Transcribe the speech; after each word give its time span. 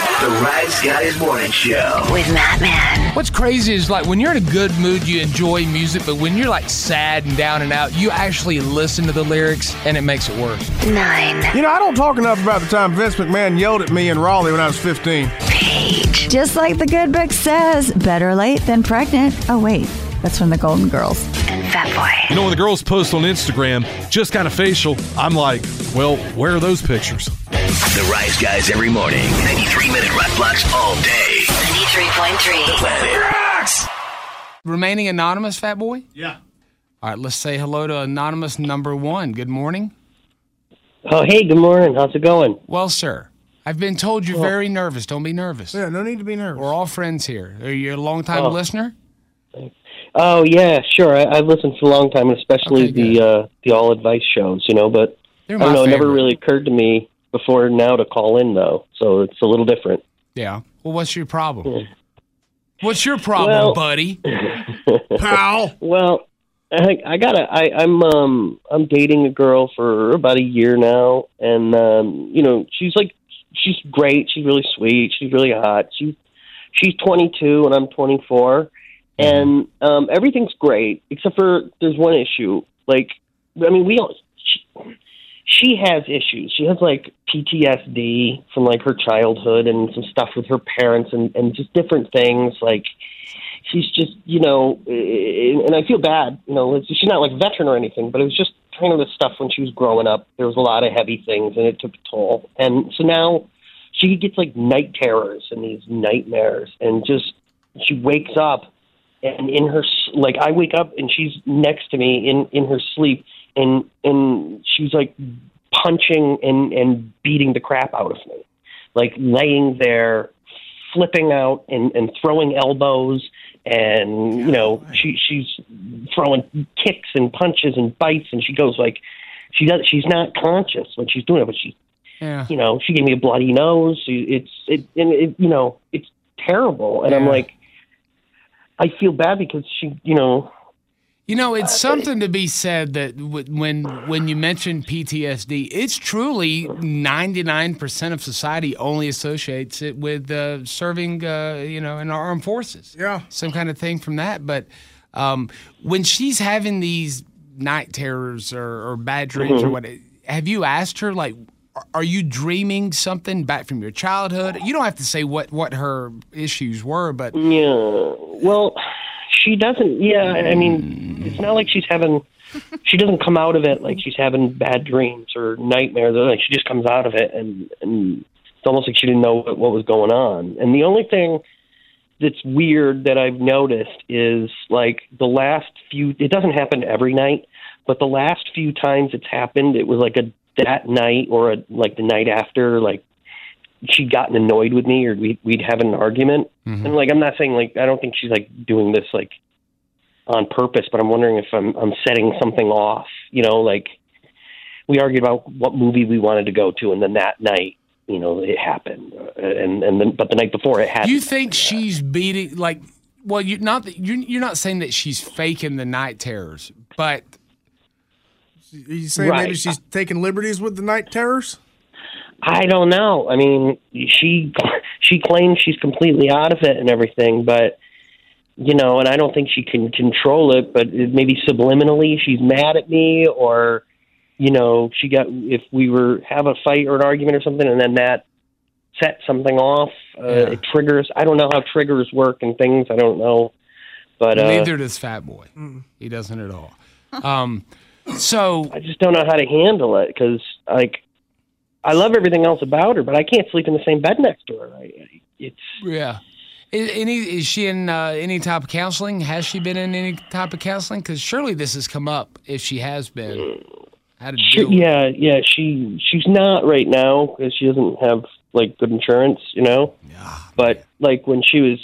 The 0.00 0.28
Rise 0.42 0.80
Guys 0.82 1.18
Morning 1.18 1.50
Show. 1.50 2.02
with 2.10 2.26
Matt 2.32 2.60
Man. 2.60 3.14
What's 3.14 3.28
crazy 3.28 3.74
is 3.74 3.90
like 3.90 4.06
when 4.06 4.18
you're 4.18 4.30
in 4.34 4.36
a 4.46 4.50
good 4.50 4.72
mood, 4.78 5.06
you 5.06 5.20
enjoy 5.20 5.66
music, 5.66 6.02
but 6.06 6.16
when 6.16 6.36
you're 6.38 6.48
like 6.48 6.70
sad 6.70 7.26
and 7.26 7.36
down 7.36 7.60
and 7.60 7.70
out, 7.72 7.94
you 7.94 8.10
actually 8.10 8.60
listen 8.60 9.04
to 9.06 9.12
the 9.12 9.22
lyrics 9.22 9.74
and 9.84 9.96
it 9.98 10.02
makes 10.02 10.28
it 10.30 10.36
worse. 10.38 10.68
Nine. 10.86 11.54
You 11.54 11.60
know, 11.62 11.70
I 11.70 11.78
don't 11.78 11.94
talk 11.94 12.16
enough 12.16 12.42
about 12.42 12.62
the 12.62 12.68
time 12.68 12.94
Vince 12.94 13.16
McMahon 13.16 13.58
yelled 13.58 13.82
at 13.82 13.90
me 13.90 14.08
in 14.08 14.18
Raleigh 14.18 14.52
when 14.52 14.60
I 14.60 14.66
was 14.66 14.78
15. 14.78 15.28
Page. 15.40 16.28
Just 16.30 16.56
like 16.56 16.78
the 16.78 16.86
good 16.86 17.12
book 17.12 17.30
says, 17.32 17.92
better 17.92 18.34
late 18.34 18.60
than 18.62 18.82
pregnant. 18.82 19.34
Oh, 19.50 19.58
wait, 19.58 19.86
that's 20.22 20.38
from 20.38 20.48
the 20.50 20.58
Golden 20.58 20.88
Girls. 20.88 21.22
And 21.48 21.66
Fat 21.72 21.94
Boy. 21.94 22.26
You 22.30 22.36
know, 22.36 22.42
when 22.42 22.50
the 22.52 22.56
girls 22.56 22.82
post 22.82 23.12
on 23.12 23.22
Instagram, 23.22 23.84
just 24.10 24.32
kind 24.32 24.46
of 24.46 24.54
facial, 24.54 24.96
I'm 25.16 25.34
like, 25.34 25.62
well, 25.94 26.16
where 26.36 26.54
are 26.56 26.60
those 26.60 26.80
pictures? 26.80 27.28
The 27.70 28.08
Rise 28.10 28.36
Guys 28.42 28.68
every 28.68 28.88
morning. 28.90 29.22
93 29.44 29.86
minute 29.92 30.10
rock 30.16 30.36
blocks 30.36 30.64
all 30.74 30.96
day. 31.02 31.44
93.3. 31.46 32.66
The 32.66 32.72
Planet 32.78 33.20
Rocks. 33.32 33.86
Remaining 34.64 35.06
anonymous, 35.06 35.56
Fat 35.56 35.78
Boy? 35.78 36.02
Yeah. 36.12 36.38
All 37.00 37.10
right, 37.10 37.18
let's 37.18 37.36
say 37.36 37.58
hello 37.58 37.86
to 37.86 38.00
anonymous 38.00 38.58
number 38.58 38.96
one. 38.96 39.30
Good 39.30 39.48
morning. 39.48 39.92
Oh, 41.04 41.22
hey, 41.24 41.44
good 41.44 41.58
morning. 41.58 41.94
How's 41.94 42.12
it 42.16 42.22
going? 42.22 42.58
Well, 42.66 42.88
sir, 42.88 43.28
I've 43.64 43.78
been 43.78 43.94
told 43.94 44.26
you're 44.26 44.40
very 44.40 44.68
nervous. 44.68 45.06
Don't 45.06 45.22
be 45.22 45.32
nervous. 45.32 45.72
Yeah, 45.72 45.88
no 45.90 46.02
need 46.02 46.18
to 46.18 46.24
be 46.24 46.34
nervous. 46.34 46.60
We're 46.60 46.74
all 46.74 46.86
friends 46.86 47.26
here. 47.26 47.56
Are 47.62 47.70
you 47.70 47.94
a 47.94 47.96
long 47.96 48.24
time 48.24 48.44
Oh. 48.46 48.48
listener? 48.50 48.96
Oh, 50.16 50.42
yeah, 50.44 50.80
sure. 50.96 51.16
I, 51.16 51.24
I've 51.38 51.46
listened 51.46 51.74
for 51.78 51.86
a 51.86 51.90
long 51.90 52.10
time, 52.10 52.30
especially 52.30 52.88
Okay, 52.88 52.92
good. 52.92 53.14
the 53.16 53.22
uh, 53.24 53.46
the 53.62 53.70
all 53.70 53.92
advice 53.92 54.22
shows, 54.36 54.64
you 54.68 54.74
know. 54.74 54.90
But 54.90 55.16
They're 55.46 55.56
I 55.56 55.60
my 55.60 55.64
don't 55.66 55.74
know. 55.74 55.82
It 55.84 55.90
never 55.90 56.02
favorite. 56.02 56.14
really 56.14 56.32
occurred 56.34 56.64
to 56.64 56.72
me 56.72 57.08
before 57.32 57.68
now 57.70 57.96
to 57.96 58.04
call 58.04 58.38
in, 58.38 58.54
though. 58.54 58.86
So 58.96 59.20
it's 59.22 59.40
a 59.42 59.46
little 59.46 59.64
different. 59.64 60.04
Yeah. 60.34 60.60
Well, 60.82 60.94
what's 60.94 61.14
your 61.16 61.26
problem? 61.26 61.86
What's 62.80 63.04
your 63.04 63.18
problem, 63.18 63.50
Well- 63.56 63.74
buddy? 63.74 64.20
Pal. 65.18 65.76
Well, 65.80 66.26
I, 66.72 66.98
I 67.04 67.16
gotta. 67.16 67.42
I, 67.50 67.70
I'm 67.76 68.02
um 68.02 68.60
I'm 68.70 68.86
dating 68.86 69.26
a 69.26 69.30
girl 69.30 69.70
for 69.74 70.12
about 70.12 70.38
a 70.38 70.42
year 70.42 70.76
now, 70.76 71.24
and 71.40 71.74
um 71.74 72.30
you 72.32 72.42
know 72.42 72.66
she's 72.78 72.94
like 72.94 73.14
she's 73.52 73.76
great. 73.90 74.30
She's 74.32 74.44
really 74.46 74.64
sweet. 74.76 75.12
She's 75.18 75.32
really 75.32 75.50
hot. 75.52 75.86
She's 75.98 76.14
she's 76.72 76.94
22 77.04 77.64
and 77.66 77.74
I'm 77.74 77.88
24, 77.88 78.70
and 79.18 79.66
um 79.80 80.08
everything's 80.12 80.54
great 80.58 81.02
except 81.10 81.34
for 81.36 81.62
there's 81.80 81.96
one 81.96 82.14
issue. 82.14 82.62
Like 82.86 83.08
I 83.56 83.68
mean 83.70 83.84
we 83.84 83.98
all. 83.98 84.14
She, 84.36 84.64
she 85.50 85.76
has 85.76 86.04
issues. 86.06 86.54
She 86.56 86.64
has 86.66 86.78
like 86.80 87.12
PTSD 87.28 88.44
from 88.54 88.64
like 88.64 88.82
her 88.82 88.94
childhood 88.94 89.66
and 89.66 89.90
some 89.94 90.04
stuff 90.04 90.30
with 90.36 90.46
her 90.46 90.58
parents 90.58 91.10
and 91.12 91.34
and 91.34 91.54
just 91.54 91.72
different 91.74 92.12
things 92.12 92.54
like 92.62 92.84
she's 93.70 93.90
just 93.90 94.12
you 94.24 94.40
know 94.40 94.80
and 94.86 95.74
i 95.74 95.86
feel 95.86 95.98
bad 95.98 96.40
you 96.46 96.54
know 96.54 96.82
she's 96.86 97.04
not 97.04 97.20
like 97.20 97.32
a 97.32 97.36
veteran 97.36 97.68
or 97.68 97.76
anything 97.76 98.10
but 98.10 98.20
it 98.20 98.24
was 98.24 98.36
just 98.36 98.52
kind 98.78 98.92
of 98.92 98.98
the 98.98 99.06
stuff 99.14 99.32
when 99.38 99.50
she 99.50 99.60
was 99.60 99.70
growing 99.70 100.06
up 100.06 100.26
there 100.38 100.46
was 100.46 100.56
a 100.56 100.60
lot 100.60 100.82
of 100.82 100.92
heavy 100.92 101.22
things 101.26 101.56
and 101.56 101.66
it 101.66 101.78
took 101.78 101.94
a 101.94 102.10
toll 102.10 102.48
and 102.58 102.92
so 102.96 103.04
now 103.04 103.46
she 103.92 104.16
gets 104.16 104.36
like 104.38 104.56
night 104.56 104.94
terrors 104.94 105.46
and 105.50 105.62
these 105.62 105.82
nightmares 105.86 106.70
and 106.80 107.04
just 107.06 107.34
she 107.84 107.94
wakes 108.00 108.32
up 108.36 108.72
and 109.22 109.50
in 109.50 109.68
her 109.68 109.84
like 110.14 110.36
i 110.40 110.50
wake 110.50 110.72
up 110.74 110.92
and 110.96 111.10
she's 111.10 111.32
next 111.46 111.90
to 111.90 111.98
me 111.98 112.28
in 112.28 112.46
in 112.52 112.66
her 112.66 112.80
sleep 112.94 113.24
and 113.60 113.84
and 114.04 114.64
she's 114.66 114.92
like 114.92 115.14
punching 115.72 116.38
and 116.42 116.72
and 116.72 117.12
beating 117.22 117.52
the 117.52 117.60
crap 117.60 117.92
out 117.94 118.10
of 118.12 118.18
me. 118.26 118.44
Like 118.94 119.14
laying 119.18 119.78
there 119.78 120.30
flipping 120.92 121.32
out 121.32 121.64
and 121.68 121.94
and 121.94 122.10
throwing 122.20 122.56
elbows 122.56 123.28
and 123.66 124.38
you 124.38 124.50
know 124.50 124.84
she 124.92 125.16
she's 125.16 125.46
throwing 126.14 126.42
kicks 126.82 127.08
and 127.14 127.32
punches 127.32 127.74
and 127.76 127.96
bites 127.98 128.28
and 128.32 128.42
she 128.42 128.52
goes 128.52 128.76
like 128.78 128.98
she 129.52 129.66
does 129.66 129.86
she's 129.86 130.06
not 130.06 130.34
conscious 130.34 130.88
when 130.96 131.06
she's 131.08 131.24
doing 131.24 131.42
it 131.42 131.46
but 131.46 131.54
she 131.54 131.76
Yeah. 132.20 132.46
you 132.50 132.56
know 132.56 132.80
she 132.84 132.92
gave 132.94 133.04
me 133.04 133.12
a 133.12 133.16
bloody 133.16 133.52
nose. 133.52 134.02
It's 134.08 134.50
it 134.66 134.80
and 134.96 135.12
it 135.12 135.36
you 135.38 135.48
know 135.48 135.78
it's 135.92 136.08
terrible. 136.38 137.04
And 137.04 137.14
i'm 137.14 137.26
like 137.26 137.52
i 138.78 138.88
feel 138.98 139.12
bad 139.12 139.38
because 139.38 139.64
she 139.78 140.00
you 140.02 140.14
know 140.14 140.50
You 141.30 141.36
know, 141.36 141.54
it's 141.54 141.80
something 141.80 142.18
to 142.18 142.28
be 142.28 142.48
said 142.48 142.94
that 142.94 143.14
when 143.16 143.84
when 144.08 144.26
you 144.26 144.34
mention 144.34 144.82
PTSD, 144.82 145.68
it's 145.70 145.96
truly 145.96 146.64
99% 146.64 148.12
of 148.12 148.20
society 148.20 148.76
only 148.78 149.06
associates 149.06 149.80
it 149.80 149.96
with 149.96 150.28
uh, 150.28 150.64
serving, 150.64 151.24
uh, 151.24 151.64
you 151.64 151.80
know, 151.80 151.98
in 151.98 152.10
our 152.10 152.20
armed 152.20 152.42
forces. 152.42 152.96
Yeah. 152.98 153.20
Some 153.28 153.52
kind 153.52 153.70
of 153.70 153.78
thing 153.78 154.00
from 154.00 154.16
that. 154.16 154.44
But 154.44 154.66
um, 155.14 155.50
when 155.84 156.02
she's 156.02 156.40
having 156.40 156.80
these 156.80 157.22
night 157.56 157.92
terrors 157.92 158.52
or, 158.52 158.90
or 158.90 158.96
bad 158.96 159.28
dreams 159.28 159.62
or 159.62 159.70
what, 159.70 159.86
have 160.24 160.48
you 160.48 160.64
asked 160.64 160.98
her, 160.98 161.14
like, 161.14 161.36
are- 161.76 161.86
are 161.94 162.02
you 162.02 162.24
dreaming 162.24 162.90
something 162.90 163.44
back 163.44 163.66
from 163.68 163.80
your 163.82 163.92
childhood? 163.92 164.58
You 164.64 164.72
don't 164.72 164.82
have 164.84 164.96
to 164.96 165.06
say 165.06 165.22
what, 165.22 165.52
what 165.52 165.74
her 165.74 166.10
issues 166.32 166.82
were, 166.82 167.12
but 167.12 167.36
Yeah. 167.36 168.14
Well, 168.42 168.74
she 169.40 169.56
doesn't. 169.56 170.00
Yeah. 170.00 170.32
I 170.32 170.52
hmm. 170.52 170.58
mean, 170.58 171.22
it's 171.24 171.40
not 171.40 171.52
like 171.52 171.68
she's 171.68 171.84
having. 171.88 172.24
She 172.82 172.96
doesn't 172.96 173.24
come 173.24 173.38
out 173.38 173.54
of 173.54 173.62
it 173.64 173.80
like 173.80 173.98
she's 174.00 174.16
having 174.16 174.52
bad 174.52 174.84
dreams 174.84 175.28
or 175.36 175.56
nightmares. 175.56 176.16
Or 176.16 176.28
Like 176.28 176.40
she 176.40 176.52
just 176.52 176.66
comes 176.66 176.84
out 176.86 177.06
of 177.06 177.14
it, 177.14 177.32
and 177.32 177.70
and 177.80 178.24
it's 178.56 178.66
almost 178.66 178.88
like 178.88 178.96
she 178.96 179.06
didn't 179.06 179.22
know 179.22 179.36
what, 179.36 179.58
what 179.58 179.72
was 179.72 179.84
going 179.84 180.10
on. 180.10 180.56
And 180.60 180.74
the 180.74 180.84
only 180.84 181.04
thing 181.04 181.40
that's 182.20 182.42
weird 182.44 183.04
that 183.04 183.16
I've 183.16 183.40
noticed 183.40 184.04
is 184.08 184.50
like 184.68 185.02
the 185.16 185.26
last 185.26 185.70
few. 185.90 186.14
It 186.18 186.30
doesn't 186.30 186.52
happen 186.52 186.82
every 186.84 187.14
night, 187.14 187.46
but 187.86 187.98
the 187.98 188.06
last 188.06 188.50
few 188.54 188.72
times 188.72 189.10
it's 189.12 189.26
happened, 189.30 189.76
it 189.76 189.86
was 189.86 190.00
like 190.00 190.16
a 190.16 190.32
that 190.58 190.88
night 190.88 191.28
or 191.30 191.52
a, 191.52 191.56
like 191.68 191.96
the 191.96 192.02
night 192.02 192.28
after, 192.28 192.80
like 192.80 193.04
she'd 193.88 194.12
gotten 194.12 194.36
annoyed 194.36 194.72
with 194.72 194.86
me 194.86 195.06
or 195.06 195.14
we'd, 195.14 195.38
we'd 195.42 195.62
have 195.62 195.80
an 195.80 195.94
argument. 195.94 196.50
And 196.84 196.94
like, 196.94 197.10
I'm 197.10 197.20
not 197.20 197.34
saying 197.38 197.52
like, 197.52 197.76
I 197.76 197.86
don't 197.86 198.00
think 198.00 198.14
she's 198.16 198.30
like 198.30 198.48
doing 198.66 198.92
this 198.92 199.06
like 199.12 199.30
on 200.26 200.46
purpose, 200.46 200.86
but 200.92 201.00
I'm 201.00 201.08
wondering 201.08 201.36
if 201.36 201.46
I'm, 201.52 201.74
I'm 201.76 201.92
setting 202.06 202.32
something 202.40 202.68
off, 202.68 203.06
you 203.30 203.42
know, 203.42 203.60
like 203.60 203.88
we 204.86 204.98
argued 204.98 205.22
about 205.22 205.50
what 205.50 205.74
movie 205.74 206.04
we 206.04 206.18
wanted 206.18 206.46
to 206.46 206.52
go 206.52 206.72
to. 206.78 206.92
And 206.92 207.02
then 207.02 207.14
that 207.14 207.40
night, 207.40 207.76
you 208.06 208.18
know, 208.18 208.40
it 208.40 208.58
happened. 208.58 209.12
Uh, 209.14 209.46
and, 209.46 209.84
and 209.84 210.00
then, 210.00 210.10
but 210.16 210.30
the 210.30 210.36
night 210.36 210.50
before 210.50 210.80
it 210.80 210.88
happened. 210.88 211.12
You 211.12 211.20
think 211.20 211.54
she's 211.54 212.02
beating 212.02 212.56
like? 212.56 212.82
Well, 213.24 213.40
you're 213.40 213.60
not. 213.60 213.98
You're, 213.98 214.16
you're 214.16 214.40
not 214.40 214.58
saying 214.58 214.80
that 214.80 214.92
she's 214.92 215.20
faking 215.20 215.76
the 215.76 215.84
night 215.84 216.18
terrors, 216.18 216.72
but 216.96 217.22
You 218.72 219.08
saying 219.08 219.30
maybe 219.30 219.54
she's 219.54 219.80
taking 219.90 220.22
liberties 220.22 220.60
with 220.60 220.76
the 220.76 220.82
night 220.82 221.10
terrors? 221.10 221.58
I 222.42 222.66
don't 222.66 222.88
know. 222.88 223.28
I 223.28 223.36
mean, 223.36 223.78
she, 224.08 224.52
she 225.00 225.20
claims 225.20 225.58
she's 225.60 225.76
completely 225.76 226.30
out 226.30 226.52
of 226.52 226.58
it 226.62 226.76
and 226.76 226.88
everything, 226.90 227.44
but 227.44 227.78
you 228.56 228.74
know, 228.74 228.98
and 228.98 229.08
I 229.08 229.16
don't 229.16 229.32
think 229.32 229.48
she 229.50 229.62
can 229.62 229.90
control 229.90 230.56
it, 230.56 230.72
but 230.74 230.92
maybe 230.92 231.40
subliminally 231.48 232.16
she's 232.20 232.40
mad 232.40 232.76
at 232.76 232.90
me, 232.90 233.26
or 233.26 233.84
you 234.36 234.50
know, 234.50 234.90
she 234.94 235.08
got 235.08 235.26
if 235.28 235.62
we 235.72 235.88
were 235.88 236.20
have 236.28 236.46
a 236.46 236.54
fight 236.64 236.86
or 236.86 236.96
an 236.96 237.02
argument 237.02 237.36
or 237.36 237.42
something, 237.42 237.66
and 237.66 237.80
then 237.80 237.94
that 237.94 238.26
set 239.02 239.18
something 239.26 239.56
off. 239.56 239.90
Uh, 240.18 240.52
It 240.52 240.62
triggers. 240.62 241.10
I 241.16 241.24
don't 241.24 241.38
know 241.38 241.48
how 241.50 241.62
triggers 241.72 242.10
work 242.12 242.38
and 242.42 242.56
things. 242.58 242.88
I 242.90 242.96
don't 242.96 243.18
know, 243.18 243.52
but 244.18 244.38
uh, 244.38 244.46
Neither 244.48 244.76
does 244.76 244.98
Fat 244.98 245.24
Boy. 245.24 245.46
He 245.98 246.08
doesn't 246.10 246.38
at 246.40 246.50
all. 246.50 246.72
Um, 247.24 247.64
so 248.16 248.70
I 248.72 248.78
just 248.78 249.00
don't 249.00 249.12
know 249.14 249.24
how 249.26 249.34
to 249.36 249.44
handle 249.46 249.96
it 249.96 250.08
because 250.08 250.40
like 250.72 251.02
I 251.82 251.92
love 251.94 252.12
everything 252.14 252.44
else 252.46 252.60
about 252.62 252.96
her, 252.96 253.02
but 253.02 253.14
I 253.16 253.22
can't 253.22 253.48
sleep 253.50 253.66
in 253.68 253.74
the 253.74 253.84
same 253.84 254.00
bed 254.00 254.18
next 254.18 254.46
to 254.48 254.58
her. 254.58 254.70
I, 254.76 254.82
I- 254.82 255.20
it's 255.38 255.56
yeah. 255.82 256.18
Is, 256.70 256.90
any, 256.92 257.16
is 257.16 257.46
she 257.46 257.66
in 257.66 257.88
uh, 257.88 258.08
any 258.14 258.38
type 258.38 258.62
of 258.62 258.68
counseling? 258.68 259.20
Has 259.22 259.44
she 259.46 259.58
been 259.58 259.76
in 259.78 259.94
any 259.94 260.12
type 260.30 260.52
of 260.52 260.60
counseling? 260.60 261.00
Because 261.00 261.20
surely 261.20 261.54
this 261.54 261.74
has 261.74 261.88
come 261.88 262.06
up 262.06 262.38
if 262.46 262.60
she 262.60 262.78
has 262.80 263.08
been. 263.08 263.64
How 264.20 264.30
to 264.32 264.36
She, 264.36 264.58
deal 264.58 264.68
with 264.68 264.78
it. 264.78 264.80
yeah, 264.82 265.06
yeah. 265.06 265.40
She 265.42 265.98
she's 266.10 266.26
not 266.26 266.66
right 266.66 266.86
now 266.86 267.34
because 267.38 267.54
she 267.56 267.66
doesn't 267.66 267.96
have 268.02 268.24
like 268.52 268.76
good 268.78 268.90
insurance, 268.92 269.40
you 269.54 269.62
know. 269.62 269.94
Yeah. 270.10 270.38
But 270.56 270.84
like 271.00 271.26
when 271.26 271.42
she 271.42 271.60
was 271.60 271.78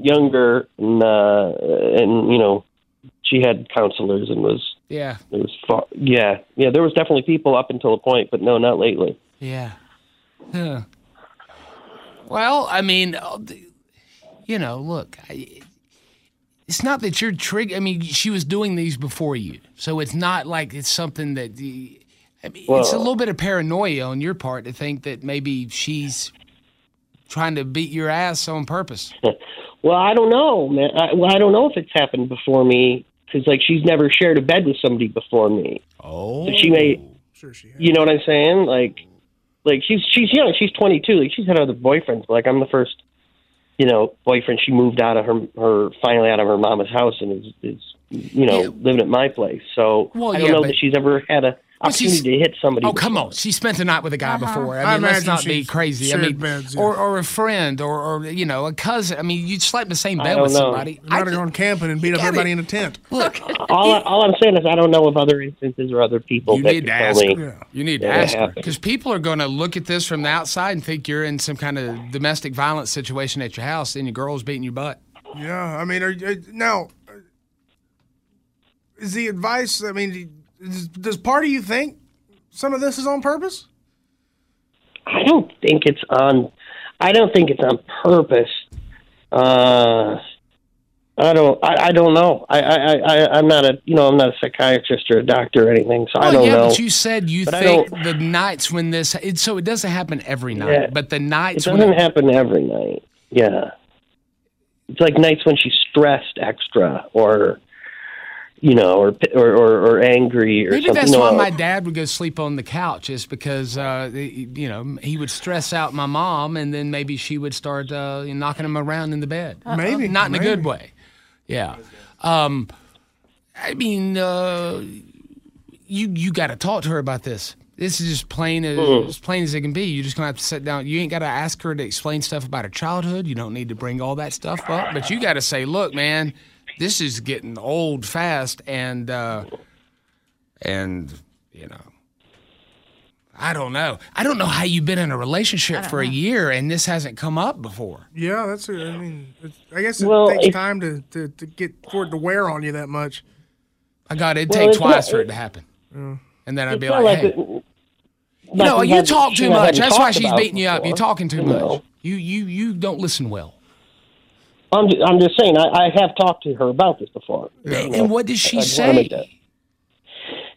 younger, 0.00 0.66
and 0.78 1.02
uh, 1.02 1.52
and 2.00 2.32
you 2.32 2.38
know, 2.38 2.64
she 3.22 3.40
had 3.40 3.68
counselors 3.68 4.30
and 4.30 4.40
was 4.42 4.74
Yeah. 4.88 5.18
it 5.30 5.36
was 5.38 5.54
far, 5.68 5.84
yeah 5.92 6.38
yeah. 6.56 6.70
There 6.70 6.82
was 6.82 6.94
definitely 6.94 7.22
people 7.22 7.56
up 7.56 7.68
until 7.70 7.92
a 7.94 7.98
point, 7.98 8.30
but 8.30 8.40
no, 8.40 8.56
not 8.58 8.78
lately. 8.78 9.18
Yeah. 9.38 9.72
Huh. 10.52 10.82
Well, 12.26 12.66
I 12.70 12.80
mean, 12.80 13.14
uh, 13.14 13.38
you 14.46 14.58
know, 14.58 14.78
look, 14.78 15.18
I, 15.28 15.60
it's 16.66 16.82
not 16.82 17.00
that 17.00 17.20
you're 17.20 17.32
triggered. 17.32 17.76
I 17.76 17.80
mean, 17.80 18.00
she 18.00 18.30
was 18.30 18.44
doing 18.44 18.74
these 18.74 18.96
before 18.96 19.36
you, 19.36 19.60
so 19.76 20.00
it's 20.00 20.14
not 20.14 20.46
like 20.46 20.74
it's 20.74 20.88
something 20.88 21.34
that. 21.34 21.56
The, 21.56 22.00
I 22.44 22.48
mean, 22.48 22.66
it's 22.68 22.92
a 22.92 22.98
little 22.98 23.16
bit 23.16 23.28
of 23.28 23.36
paranoia 23.36 24.02
on 24.02 24.20
your 24.20 24.34
part 24.34 24.66
to 24.66 24.72
think 24.72 25.02
that 25.02 25.24
maybe 25.24 25.68
she's 25.68 26.32
trying 27.28 27.56
to 27.56 27.64
beat 27.64 27.90
your 27.90 28.08
ass 28.08 28.48
on 28.48 28.66
purpose. 28.66 29.12
Well, 29.82 29.94
I 29.94 30.14
don't 30.14 30.30
know, 30.30 30.68
man. 30.68 30.90
I, 30.96 31.14
well, 31.14 31.32
I 31.32 31.38
don't 31.38 31.52
know 31.52 31.70
if 31.70 31.76
it's 31.76 31.92
happened 31.92 32.28
before 32.28 32.64
me 32.64 33.06
because 33.24 33.46
like 33.46 33.60
she's 33.64 33.84
never 33.84 34.10
shared 34.10 34.36
a 34.36 34.42
bed 34.42 34.66
with 34.66 34.78
somebody 34.84 35.06
before 35.06 35.48
me. 35.48 35.80
Oh, 36.02 36.46
So 36.46 36.56
she 36.56 36.70
may. 36.70 37.00
Sure, 37.34 37.54
she. 37.54 37.72
You 37.78 37.92
know 37.92 38.00
what 38.00 38.08
I'm 38.08 38.20
saying? 38.26 38.64
Like, 38.64 38.96
like 39.66 39.82
she's 39.86 40.00
she's 40.08 40.32
young. 40.32 40.54
She's 40.58 40.72
22. 40.72 41.12
Like 41.14 41.32
she's 41.34 41.46
had 41.46 41.58
other 41.58 41.74
boyfriends. 41.74 42.26
But 42.26 42.30
like 42.34 42.46
I'm 42.46 42.60
the 42.60 42.66
first, 42.66 43.02
you 43.78 43.86
know, 43.86 44.14
boyfriend. 44.24 44.60
She 44.64 44.72
moved 44.72 45.00
out 45.00 45.16
of 45.16 45.26
her 45.26 45.40
her 45.60 45.90
finally 46.00 46.30
out 46.30 46.40
of 46.40 46.46
her 46.46 46.56
mama's 46.56 46.88
house 46.88 47.20
and 47.20 47.44
is 47.44 47.52
is 47.62 47.94
you 48.08 48.46
know 48.46 48.60
living 48.60 49.00
at 49.00 49.08
my 49.08 49.28
place. 49.28 49.62
So 49.74 50.10
Well, 50.14 50.34
I 50.34 50.38
don't 50.38 50.46
yeah, 50.46 50.52
know 50.52 50.62
that 50.62 50.76
she's 50.76 50.94
ever 50.96 51.22
had 51.28 51.44
a 51.44 51.58
Well, 51.82 51.92
she's- 51.92 52.12
opportunity 52.12 52.38
to 52.38 52.42
hit 52.42 52.56
somebody. 52.62 52.86
Oh, 52.86 52.92
come 52.94 53.18
on. 53.18 53.32
She 53.32 53.52
spent 53.52 53.76
the 53.76 53.84
night 53.84 54.02
with 54.02 54.14
a 54.14 54.16
guy 54.16 54.38
before. 54.38 54.78
I 54.78 54.82
I 54.82 54.92
mean, 54.94 55.02
let's 55.02 55.24
imagine 55.24 55.26
not 55.26 55.44
be 55.44 55.64
crazy. 55.64 56.06
I 56.06 56.08
shared 56.16 56.22
mean, 56.22 56.36
beds, 56.38 56.74
yeah. 56.74 56.80
or, 56.80 56.96
or 56.96 57.18
a 57.18 57.24
friend 57.24 57.82
or, 57.82 58.00
or, 58.00 58.24
you 58.24 58.46
know, 58.46 58.64
a 58.64 58.72
cousin. 58.72 59.18
I 59.18 59.22
mean, 59.22 59.46
you'd 59.46 59.60
sleep 59.60 59.82
in 59.82 59.88
the 59.90 59.94
same 59.94 60.18
I 60.20 60.24
bed 60.24 60.34
don't 60.34 60.42
with 60.44 60.52
know. 60.52 60.58
somebody. 60.60 60.92
You 61.02 61.08
might 61.10 61.26
have 61.26 61.32
gone 61.34 61.50
camping 61.52 61.90
and 61.90 62.00
beat 62.00 62.14
up 62.14 62.18
gotta- 62.18 62.28
everybody 62.28 62.52
in 62.52 62.58
a 62.60 62.62
tent. 62.62 62.98
Look, 63.10 63.38
all, 63.68 63.92
I, 63.92 64.00
all 64.00 64.22
I'm 64.24 64.34
saying 64.42 64.56
is 64.56 64.64
I 64.64 64.74
don't 64.74 64.90
know 64.90 65.06
of 65.06 65.18
other 65.18 65.42
instances 65.42 65.92
or 65.92 66.00
other 66.00 66.18
people 66.18 66.56
You 66.56 66.62
that 66.62 66.72
need 66.72 66.86
to 66.86 66.92
ask 66.92 67.20
me. 67.20 67.34
her. 67.34 67.60
You 67.72 67.84
need 67.84 68.00
to 68.00 68.08
ask 68.08 68.34
her 68.34 68.52
because 68.56 68.78
people 68.78 69.12
are 69.12 69.18
going 69.18 69.40
to 69.40 69.46
look 69.46 69.76
at 69.76 69.84
this 69.84 70.06
from 70.06 70.22
the 70.22 70.30
outside 70.30 70.70
and 70.72 70.82
think 70.82 71.06
you're 71.08 71.24
in 71.24 71.38
some 71.38 71.56
kind 71.56 71.76
of 71.78 72.10
domestic 72.10 72.54
violence 72.54 72.90
situation 72.90 73.42
at 73.42 73.54
your 73.58 73.66
house 73.66 73.96
and 73.96 74.06
your 74.06 74.14
girl's 74.14 74.42
beating 74.42 74.62
your 74.62 74.72
butt. 74.72 74.98
Yeah, 75.36 75.76
I 75.76 75.84
mean, 75.84 76.02
are, 76.02 76.08
you- 76.10 76.42
now 76.52 76.88
uh, 77.06 77.12
is 78.98 79.12
the 79.12 79.28
advice? 79.28 79.84
I 79.84 79.92
mean, 79.92 80.35
does, 80.62 80.88
does 80.88 81.16
part 81.16 81.44
of 81.44 81.50
you 81.50 81.62
think 81.62 81.98
some 82.50 82.72
of 82.74 82.80
this 82.80 82.98
is 82.98 83.06
on 83.06 83.22
purpose? 83.22 83.66
I 85.06 85.22
don't 85.24 85.50
think 85.60 85.82
it's 85.86 86.02
on. 86.10 86.50
I 87.00 87.12
don't 87.12 87.32
think 87.32 87.50
it's 87.50 87.62
on 87.62 87.78
purpose. 88.02 88.50
Uh, 89.30 90.16
I 91.18 91.32
don't. 91.32 91.58
I, 91.64 91.86
I 91.86 91.92
don't 91.92 92.12
know. 92.14 92.44
I, 92.48 92.60
I, 92.60 92.92
I, 92.94 93.38
I'm 93.38 93.48
not 93.48 93.64
a. 93.64 93.80
You 93.84 93.94
know, 93.94 94.08
I'm 94.08 94.16
not 94.16 94.30
a 94.30 94.32
psychiatrist 94.40 95.10
or 95.10 95.18
a 95.18 95.22
doctor 95.22 95.68
or 95.68 95.70
anything. 95.72 96.06
So 96.12 96.20
I 96.20 96.30
don't 96.30 96.44
yeah, 96.44 96.52
know. 96.56 96.68
but 96.68 96.78
you 96.78 96.90
said 96.90 97.30
you 97.30 97.44
But 97.44 97.54
think 97.54 97.90
the 98.02 98.14
nights 98.14 98.70
when 98.70 98.90
this, 98.90 99.14
it, 99.14 99.38
so 99.38 99.56
it 99.56 99.64
doesn't 99.64 99.90
happen 99.90 100.22
every 100.26 100.54
night, 100.54 100.72
Yeah. 100.72 100.90
but 100.92 101.08
the 101.08 101.16
it 101.16 101.22
nights 101.22 101.66
when 101.66 101.78
doesn't 101.78 101.98
happen 101.98 102.34
every 102.34 102.64
night. 102.64 103.02
Yeah, 103.30 103.70
it's 104.88 105.00
like 105.00 105.14
nights 105.16 105.46
when 105.46 105.56
she's 105.56 105.74
stressed 105.90 106.38
extra, 106.40 107.06
or 107.12 107.60
you 108.60 108.74
know, 108.74 108.94
or 108.98 109.08
or 109.34 109.50
or, 109.54 109.86
or 109.86 110.00
angry 110.00 110.66
or 110.66 110.70
Maybe 110.70 110.86
something. 110.86 110.94
that's 110.94 111.12
No, 111.12 111.20
why 111.20 111.30
my 111.32 111.50
dad 111.50 111.84
would 111.84 111.94
go 111.94 112.04
sleep 112.06 112.38
on 112.40 112.56
the 112.56 112.62
couch, 112.62 113.10
is 113.10 113.26
because 113.26 113.76
uh, 113.76 114.10
you 114.12 114.68
know 114.68 114.96
he 115.02 115.16
would 115.18 115.30
stress 115.30 115.72
out 115.72 115.92
my 115.92 116.06
mom, 116.06 116.56
and 116.56 116.72
then 116.72 116.90
maybe 116.90 117.16
she 117.16 117.36
would 117.38 117.54
start 117.54 117.92
uh, 117.92 118.24
knocking 118.24 118.64
him 118.64 118.78
around 118.78 119.12
in 119.12 119.20
the 119.20 119.26
bed. 119.26 119.58
Uh-oh. 119.66 119.76
Maybe, 119.76 120.08
not 120.08 120.28
in 120.28 120.34
a 120.34 120.38
good 120.38 120.64
way. 120.64 120.92
Yeah, 121.46 121.76
um, 122.22 122.68
I 123.54 123.74
mean, 123.74 124.16
uh, 124.18 124.82
you 125.86 126.08
you 126.14 126.32
got 126.32 126.48
to 126.48 126.56
talk 126.56 126.82
to 126.84 126.88
her 126.90 126.98
about 126.98 127.22
this. 127.22 127.56
This 127.76 128.00
is 128.00 128.08
just 128.08 128.28
plain 128.30 128.64
as, 128.64 128.78
Mhm. 128.78 129.08
as 129.08 129.18
plain 129.18 129.42
as 129.44 129.52
it 129.52 129.60
can 129.60 129.74
be. 129.74 129.84
You're 129.84 130.02
just 130.04 130.16
gonna 130.16 130.28
have 130.28 130.38
to 130.38 130.42
sit 130.42 130.64
down. 130.64 130.86
You 130.86 130.98
ain't 131.00 131.10
got 131.10 131.18
to 131.18 131.26
ask 131.26 131.60
her 131.62 131.74
to 131.74 131.84
explain 131.84 132.22
stuff 132.22 132.46
about 132.46 132.64
her 132.64 132.70
childhood. 132.70 133.26
You 133.26 133.34
don't 133.34 133.52
need 133.52 133.68
to 133.68 133.74
bring 133.74 134.00
all 134.00 134.14
that 134.16 134.32
stuff 134.32 134.60
up, 134.70 134.94
but 134.94 135.10
you 135.10 135.20
got 135.20 135.34
to 135.34 135.42
say, 135.42 135.66
"Look, 135.66 135.92
man, 135.94 136.32
this 136.78 137.00
is 137.00 137.20
getting 137.20 137.58
old 137.58 138.04
fast," 138.06 138.62
and 138.66 139.10
uh, 139.10 139.44
and 140.62 141.12
you 141.52 141.66
know, 141.68 141.80
I 143.38 143.52
don't 143.52 143.72
know. 143.72 143.98
I 144.14 144.22
don't 144.22 144.38
know 144.38 144.46
how 144.46 144.64
you've 144.64 144.84
been 144.84 144.98
in 144.98 145.10
a 145.10 145.16
relationship 145.18 145.84
for 145.86 146.00
a 146.00 146.06
year 146.06 146.50
and 146.50 146.70
this 146.70 146.86
hasn't 146.86 147.16
come 147.18 147.36
up 147.38 147.60
before. 147.60 148.06
Yeah, 148.14 148.46
that's. 148.46 148.68
A, 148.68 148.72
I 148.72 148.96
mean, 148.96 149.34
it's, 149.42 149.56
I 149.74 149.82
guess 149.82 150.00
it 150.00 150.06
Well, 150.06 150.28
takes 150.28 150.46
if- 150.46 150.52
time 150.54 150.80
to, 150.80 151.02
to, 151.10 151.28
to 151.28 151.46
get 151.46 151.72
for 151.90 152.04
it 152.04 152.10
to 152.10 152.16
wear 152.16 152.48
on 152.48 152.62
you 152.62 152.72
that 152.72 152.88
much. 152.88 153.24
I 154.08 154.14
got 154.14 154.36
it. 154.38 154.48
Well, 154.48 154.68
take 154.68 154.76
twice 154.78 155.06
not- 155.06 155.10
for 155.10 155.20
it 155.20 155.26
to 155.26 155.32
happen, 155.34 155.64
yeah. 155.94 156.16
and 156.46 156.56
then 156.56 156.68
I'd 156.68 156.80
be 156.80 156.88
like, 156.88 157.02
like 157.04 157.18
"Hey." 157.18 157.28
it- 157.28 157.36
You 157.36 157.62
know, 158.54 158.76
like 158.76 158.80
we 158.82 158.88
you 158.88 158.94
haven't- 158.94 159.08
talk 159.08 159.34
too 159.34 159.50
much. 159.50 159.76
That's 159.78 159.98
why 159.98 160.12
she's 160.12 160.32
beating 160.34 160.56
you 160.56 160.68
up. 160.68 160.76
before, 160.82 160.88
You're 160.88 160.96
talking 160.96 161.28
too 161.28 161.38
you 161.38 161.42
much. 161.42 161.58
know. 161.60 161.82
You 162.02 162.14
you 162.14 162.46
you 162.46 162.72
don't 162.74 163.00
listen 163.00 163.28
well. 163.28 163.54
I'm 164.72 164.88
just, 164.90 165.02
I'm 165.04 165.20
just 165.20 165.38
saying. 165.38 165.56
I, 165.56 165.68
I 165.68 165.90
have 165.94 166.16
talked 166.16 166.42
to 166.44 166.54
her 166.54 166.68
about 166.68 166.98
this 166.98 167.08
before. 167.10 167.50
you 167.64 167.70
know. 167.70 167.94
And 167.94 168.10
what 168.10 168.26
did 168.26 168.38
she 168.38 168.58
I 168.58 168.62
just 168.62 168.78
wanna 168.78 168.92
make 168.94 169.10
say? 169.10 169.16
that- 169.16 169.26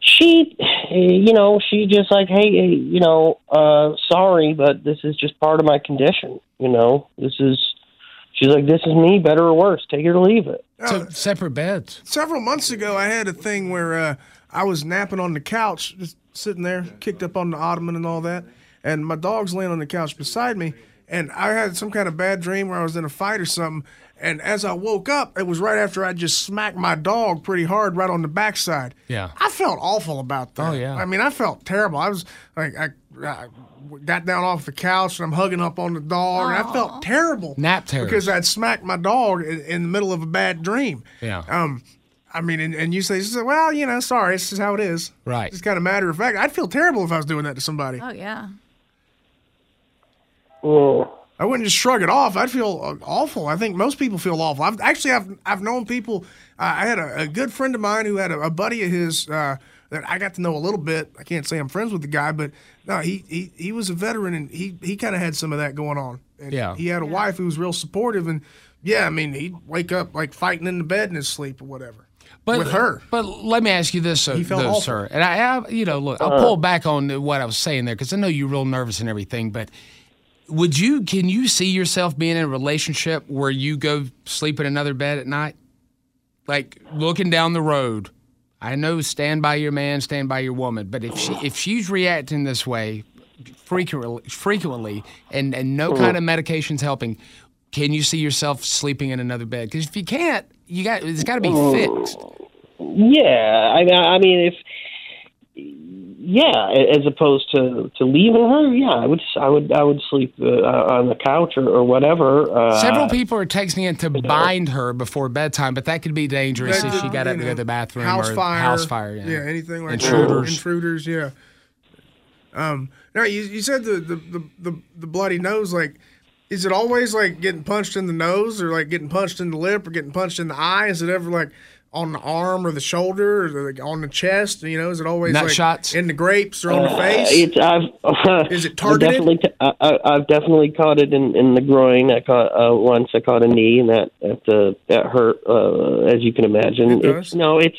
She, 0.02 0.56
you 0.92 1.34
know, 1.34 1.60
she 1.70 1.86
just 1.86 2.12
like, 2.12 2.28
hey, 2.28 2.52
hey, 2.52 2.68
you 2.68 3.00
know, 3.00 3.40
uh, 3.50 3.94
sorry, 4.10 4.54
but 4.54 4.84
this 4.84 4.98
is 5.04 5.16
just 5.18 5.40
part 5.40 5.60
of 5.60 5.66
my 5.66 5.80
condition. 5.80 6.40
You 6.58 6.70
know, 6.70 7.08
this 7.18 7.34
is. 7.40 7.58
She's 8.34 8.48
like, 8.48 8.66
this 8.66 8.80
is 8.86 8.96
me, 8.96 9.20
better 9.20 9.44
or 9.44 9.54
worse. 9.54 9.86
Take 9.92 10.06
it 10.06 10.10
or 10.10 10.20
leave 10.22 10.48
it. 10.48 10.64
So 10.88 11.10
separate 11.10 11.52
beds. 11.52 12.00
Several 12.06 12.40
months 12.40 12.72
ago, 12.72 12.96
I 12.96 13.08
had 13.08 13.28
a 13.28 13.34
thing 13.34 13.70
where 13.70 13.94
uh, 14.00 14.16
I 14.50 14.64
was 14.64 14.86
napping 14.86 15.20
on 15.20 15.34
the 15.34 15.42
couch, 15.42 15.98
just 15.98 16.16
sitting 16.32 16.64
there, 16.64 16.86
kicked 17.02 17.22
up 17.22 17.36
on 17.36 17.50
the 17.50 17.58
ottoman 17.58 17.98
and 17.98 18.06
all 18.06 18.22
that, 18.22 18.46
and 18.82 19.06
my 19.06 19.18
dog's 19.18 19.54
laying 19.54 19.72
on 19.72 19.80
the 19.80 19.86
couch 19.86 20.16
beside 20.16 20.56
me, 20.58 20.74
and 21.10 21.32
I 21.32 21.54
had 21.54 21.76
some 21.76 21.92
kind 21.92 22.08
of 22.08 22.16
bad 22.16 22.40
dream 22.40 22.70
where 22.70 22.80
I 22.80 22.84
was 22.84 22.96
in 22.96 23.04
a 23.06 23.10
fight 23.10 23.42
or 23.42 23.46
something. 23.46 23.90
And 24.22 24.42
as 24.42 24.66
I 24.66 24.74
woke 24.74 25.08
up, 25.08 25.40
it 25.40 25.48
was 25.48 25.60
right 25.60 25.78
after 25.78 26.04
I 26.04 26.12
just 26.12 26.42
smacked 26.44 26.76
my 26.76 26.96
dog 26.96 27.42
pretty 27.42 27.64
hard 27.64 27.96
right 27.96 28.10
on 28.10 28.22
the 28.22 28.28
backside. 28.28 28.94
Yeah. 29.08 29.32
I 29.38 29.50
felt 29.50 29.80
awful 29.82 30.20
about 30.20 30.56
that. 30.56 30.70
Oh, 30.70 30.74
yeah. 30.74 30.96
I 30.96 31.06
mean, 31.06 31.22
I 31.22 31.30
felt 31.30 31.64
terrible. 31.64 32.00
I 32.00 32.10
was 32.10 32.26
like, 32.58 32.78
I, 32.78 32.90
I 33.26 33.48
got 34.04 34.26
down 34.26 34.44
off 34.44 34.66
the 34.66 34.74
couch 34.74 35.20
and 35.20 35.24
I'm 35.24 35.32
hugging 35.32 35.62
up 35.62 35.80
on 35.80 35.94
the 35.94 36.02
dog, 36.02 36.52
and 36.52 36.68
I 36.68 36.74
felt 36.74 37.02
terrible. 37.02 37.56
Nap 37.58 37.86
terrors. 37.86 38.10
Because 38.10 38.28
I'd 38.28 38.46
smacked 38.46 38.84
my 38.84 38.98
dog 38.98 39.42
in, 39.42 39.62
in 39.62 39.84
the 39.84 39.88
middle 39.88 40.12
of 40.12 40.22
a 40.22 40.28
bad 40.28 40.64
dream. 40.64 41.06
Yeah. 41.22 41.44
Um, 41.48 41.82
I 42.34 42.42
mean, 42.42 42.60
and, 42.60 42.76
and 42.76 42.94
you 42.94 43.02
say, 43.02 43.22
well, 43.42 43.72
you 43.72 43.86
know, 43.86 44.02
sorry, 44.02 44.36
this 44.36 44.52
is 44.52 44.60
how 44.60 44.74
it 44.74 44.82
is. 44.82 45.12
Right. 45.24 45.52
It's 45.52 45.62
kind 45.62 45.78
of 45.78 45.84
matter 45.84 46.10
of 46.10 46.18
fact. 46.18 46.38
I'd 46.38 46.52
feel 46.52 46.68
terrible 46.68 47.06
if 47.06 47.12
I 47.14 47.18
was 47.18 47.26
doing 47.26 47.46
that 47.46 47.56
to 47.56 47.62
somebody. 47.62 48.02
Oh 48.02 48.12
yeah. 48.12 48.50
Oh. 50.64 51.16
I 51.42 51.46
wouldn't 51.46 51.64
just 51.66 51.78
shrug 51.78 52.02
it 52.02 52.10
off. 52.10 52.36
I'd 52.36 52.52
feel 52.52 52.82
uh, 52.84 53.06
awful. 53.06 53.48
I 53.48 53.56
think 53.56 53.76
most 53.78 53.98
people 53.98 54.18
feel 54.18 54.42
awful. 54.42 54.64
I've 54.66 54.82
actually 54.82 55.12
I've 55.12 55.38
I've 55.46 55.62
known 55.62 55.86
people. 55.86 56.26
Uh, 56.60 56.74
I 56.78 56.86
had 56.86 57.00
a, 57.00 57.22
a 57.22 57.28
good 57.28 57.54
friend 57.54 57.74
of 57.76 57.80
mine 57.82 58.06
who 58.06 58.18
had 58.18 58.32
a, 58.32 58.40
a 58.42 58.50
buddy 58.50 58.84
of 58.84 58.92
his 58.92 59.30
uh, 59.30 59.56
that 59.90 60.04
I 60.06 60.18
got 60.18 60.34
to 60.34 60.42
know 60.42 60.54
a 60.54 60.60
little 60.60 60.78
bit. 60.80 61.14
I 61.18 61.24
can't 61.24 61.48
say 61.48 61.58
I'm 61.58 61.70
friends 61.70 61.94
with 61.94 62.02
the 62.02 62.10
guy, 62.10 62.34
but 62.34 62.52
no, 62.86 63.00
he 63.00 63.24
he, 63.30 63.54
he 63.56 63.72
was 63.72 63.90
a 63.90 63.94
veteran 63.94 64.34
and 64.34 64.50
he 64.52 64.76
he 64.84 64.98
kind 64.98 65.16
of 65.16 65.22
had 65.22 65.34
some 65.34 65.54
of 65.54 65.60
that 65.60 65.76
going 65.76 65.98
on. 65.98 66.20
And 66.42 66.52
Yeah. 66.52 66.76
He 66.76 66.88
had 66.88 67.02
a 67.02 67.06
wife 67.06 67.38
who 67.38 67.46
was 67.46 67.58
real 67.58 67.72
supportive 67.74 68.28
and 68.28 68.42
yeah, 68.84 69.06
I 69.06 69.10
mean 69.10 69.32
he'd 69.34 69.56
wake 69.66 69.94
up 69.94 70.14
like 70.14 70.34
fighting 70.34 70.68
in 70.68 70.78
the 70.78 70.84
bed 70.84 71.08
in 71.10 71.16
his 71.16 71.30
sleep 71.30 71.62
or 71.62 71.66
whatever. 71.66 72.06
But, 72.44 72.60
with 72.60 72.72
her. 72.72 73.02
But 73.12 73.24
let 73.24 73.64
me 73.64 73.70
ask 73.70 73.94
you 73.94 74.02
this, 74.02 74.28
uh, 74.28 74.36
He 74.36 74.44
felt 74.44 74.62
though, 74.64 74.70
awful. 74.70 74.82
sir. 74.82 75.08
And 75.12 75.24
I, 75.24 75.58
I, 75.58 75.68
you 75.70 75.86
know, 75.86 76.00
look, 76.00 76.20
I'll 76.22 76.34
Uh. 76.34 76.40
pull 76.42 76.58
back 76.58 76.86
on 76.86 77.10
what 77.22 77.40
I 77.42 77.46
was 77.46 77.58
saying 77.58 77.86
there 77.86 77.96
because 77.96 78.12
I 78.14 78.18
know 78.18 78.28
you're 78.28 78.48
real 78.48 78.66
nervous 78.66 79.00
and 79.00 79.08
everything. 79.10 79.52
But 79.52 79.70
would 80.50 80.78
you? 80.78 81.04
Can 81.04 81.30
you 81.30 81.48
see 81.48 81.70
yourself 81.70 82.18
being 82.18 82.38
in 82.38 82.44
a 82.44 82.48
relationship 82.48 83.24
where 83.28 83.50
you 83.50 83.78
go 83.78 84.06
sleep 84.26 84.60
in 84.60 84.66
another 84.66 84.94
bed 84.94 85.18
at 85.18 85.28
night, 85.28 85.56
like 86.48 86.82
looking 86.94 87.30
down 87.30 87.54
the 87.54 87.62
road? 87.62 88.10
I 88.62 88.76
know, 88.76 89.00
stand 89.02 89.42
by 89.42 89.56
your 89.56 89.72
man, 89.72 90.02
stand 90.02 90.28
by 90.28 90.40
your 90.40 90.54
woman. 90.54 90.88
But 90.88 91.04
if 91.04 91.18
she 91.18 91.34
if 91.44 91.56
she's 91.56 91.90
reacting 91.90 92.44
this 92.44 92.68
way 92.68 93.04
frequently, 93.56 94.24
frequently, 94.30 95.04
and 95.32 95.56
and 95.56 95.78
no 95.78 95.92
mm-hmm. 95.94 96.04
kind 96.04 96.18
of 96.18 96.24
medication's 96.24 96.82
helping, 96.82 97.18
can 97.72 97.94
you 97.94 98.04
see 98.04 98.18
yourself 98.18 98.64
sleeping 98.64 99.12
in 99.12 99.20
another 99.20 99.46
bed? 99.46 99.70
Because 99.70 99.88
if 99.88 99.96
you 99.96 100.04
can't, 100.04 100.46
you 100.68 100.84
got 100.84 101.04
it's 101.04 101.24
got 101.24 101.36
to 101.36 101.42
be 101.42 101.50
mm. 101.50 101.72
fixed. 101.72 102.18
Yeah, 102.80 103.74
I 103.76 104.16
I 104.16 104.20
mean 104.20 104.40
if 104.40 104.56
yeah, 106.22 106.70
as 106.72 107.06
opposed 107.06 107.50
to 107.56 107.90
to 107.98 108.04
leaving 108.04 108.50
her, 108.50 108.74
yeah, 108.74 108.90
I 108.90 109.06
would 109.06 109.22
I 109.40 109.48
would 109.48 109.72
I 109.72 109.84
would 109.84 110.02
sleep 110.10 110.36
uh, 110.42 110.46
on 110.46 111.08
the 111.08 111.16
couch 111.16 111.54
or, 111.56 111.70
or 111.70 111.86
whatever. 111.86 112.52
Uh, 112.52 112.82
Several 112.82 113.08
people 113.08 113.38
are 113.38 113.46
texting 113.46 113.84
in 113.84 113.96
to 113.98 114.10
bind 114.10 114.68
her 114.70 114.92
before 114.92 115.30
bedtime, 115.30 115.74
but 115.74 115.86
that 115.86 116.02
could 116.02 116.14
be 116.14 116.28
dangerous 116.28 116.82
That 116.82 116.94
if 116.94 117.02
she 117.02 117.08
got 117.08 117.28
up 117.28 117.38
you 117.38 117.44
to 117.44 117.44
go 117.46 117.50
to 117.52 117.56
the 117.56 117.66
bathroom 117.66 118.04
house 118.06 118.30
or 118.30 118.36
fire, 118.36 118.60
house 118.60 118.86
fire. 118.86 119.16
Yeah, 119.16 119.28
yeah, 119.28 119.40
anything 119.46 119.86
like 119.86 119.94
Intruders. 119.94 120.48
that. 120.48 120.56
Intruders, 120.56 121.08
yeah. 121.08 121.30
Um, 122.54 122.90
now 123.16 123.24
you, 123.24 123.44
you 123.44 123.62
said 123.62 123.86
the, 123.86 123.94
the, 124.02 124.16
the, 124.16 124.44
the, 124.60 124.82
the 124.98 125.08
bloody 125.08 125.40
nose, 125.40 125.72
like, 125.72 125.96
is 126.50 126.66
it 126.66 126.72
always 126.72 127.14
like 127.14 127.40
getting 127.40 127.64
punched 127.64 127.96
in 127.96 128.08
the 128.08 128.14
nose 128.14 128.62
or 128.62 128.72
like 128.72 128.90
getting 128.90 129.08
punched 129.08 129.40
in 129.40 129.52
the 129.52 129.58
lip 129.58 129.88
or 129.88 129.92
getting 129.92 130.12
punched 130.12 130.40
in 130.40 130.48
the 130.48 130.56
eye? 130.56 130.88
Is 130.88 131.02
it 131.02 131.10
ever 131.10 131.30
like 131.30 131.52
on 131.92 132.12
the 132.12 132.20
arm 132.20 132.68
or 132.68 132.72
the 132.72 132.80
shoulder 132.80 133.46
or 133.46 133.72
like 133.72 133.80
on 133.84 134.02
the 134.02 134.08
chest? 134.08 134.62
You 134.64 134.78
know, 134.78 134.92
is 134.92 135.00
it 135.00 135.08
always 135.08 135.34
Nut 135.34 135.44
like 135.46 135.52
shots? 135.52 135.96
in 135.96 136.08
the 136.08 136.14
grapes 136.14 136.64
or 136.64 136.72
on 136.72 136.84
the 136.84 136.90
Uh, 136.90 136.98
face? 136.98 137.28
It's 137.32 137.58
I've 137.58 138.52
Is 138.52 138.66
it 138.66 138.72
I've 138.72 138.76
targeted? 138.76 139.10
definitely 139.12 139.38
t- 139.38 139.50
I, 139.60 139.72
I, 139.82 140.16
I've 140.16 140.28
definitely 140.28 140.70
caught 140.72 141.00
it 141.00 141.14
in, 141.14 141.36
in 141.36 141.56
the 141.56 141.62
groin. 141.62 142.12
I 142.12 142.20
caught 142.22 142.52
uh, 142.52 142.76
once. 142.76 143.10
I 143.14 143.20
caught 143.22 143.44
a 143.44 143.48
knee, 143.48 143.80
and 143.80 143.90
that 143.90 144.12
that 144.22 144.42
uh, 144.48 144.74
that 144.88 145.06
hurt 145.08 145.38
uh, 145.48 146.06
as 146.14 146.22
you 146.22 146.32
can 146.34 146.46
imagine. 146.46 146.92
It 146.92 147.06
It's, 147.06 147.34
no, 147.34 147.60
it's 147.60 147.78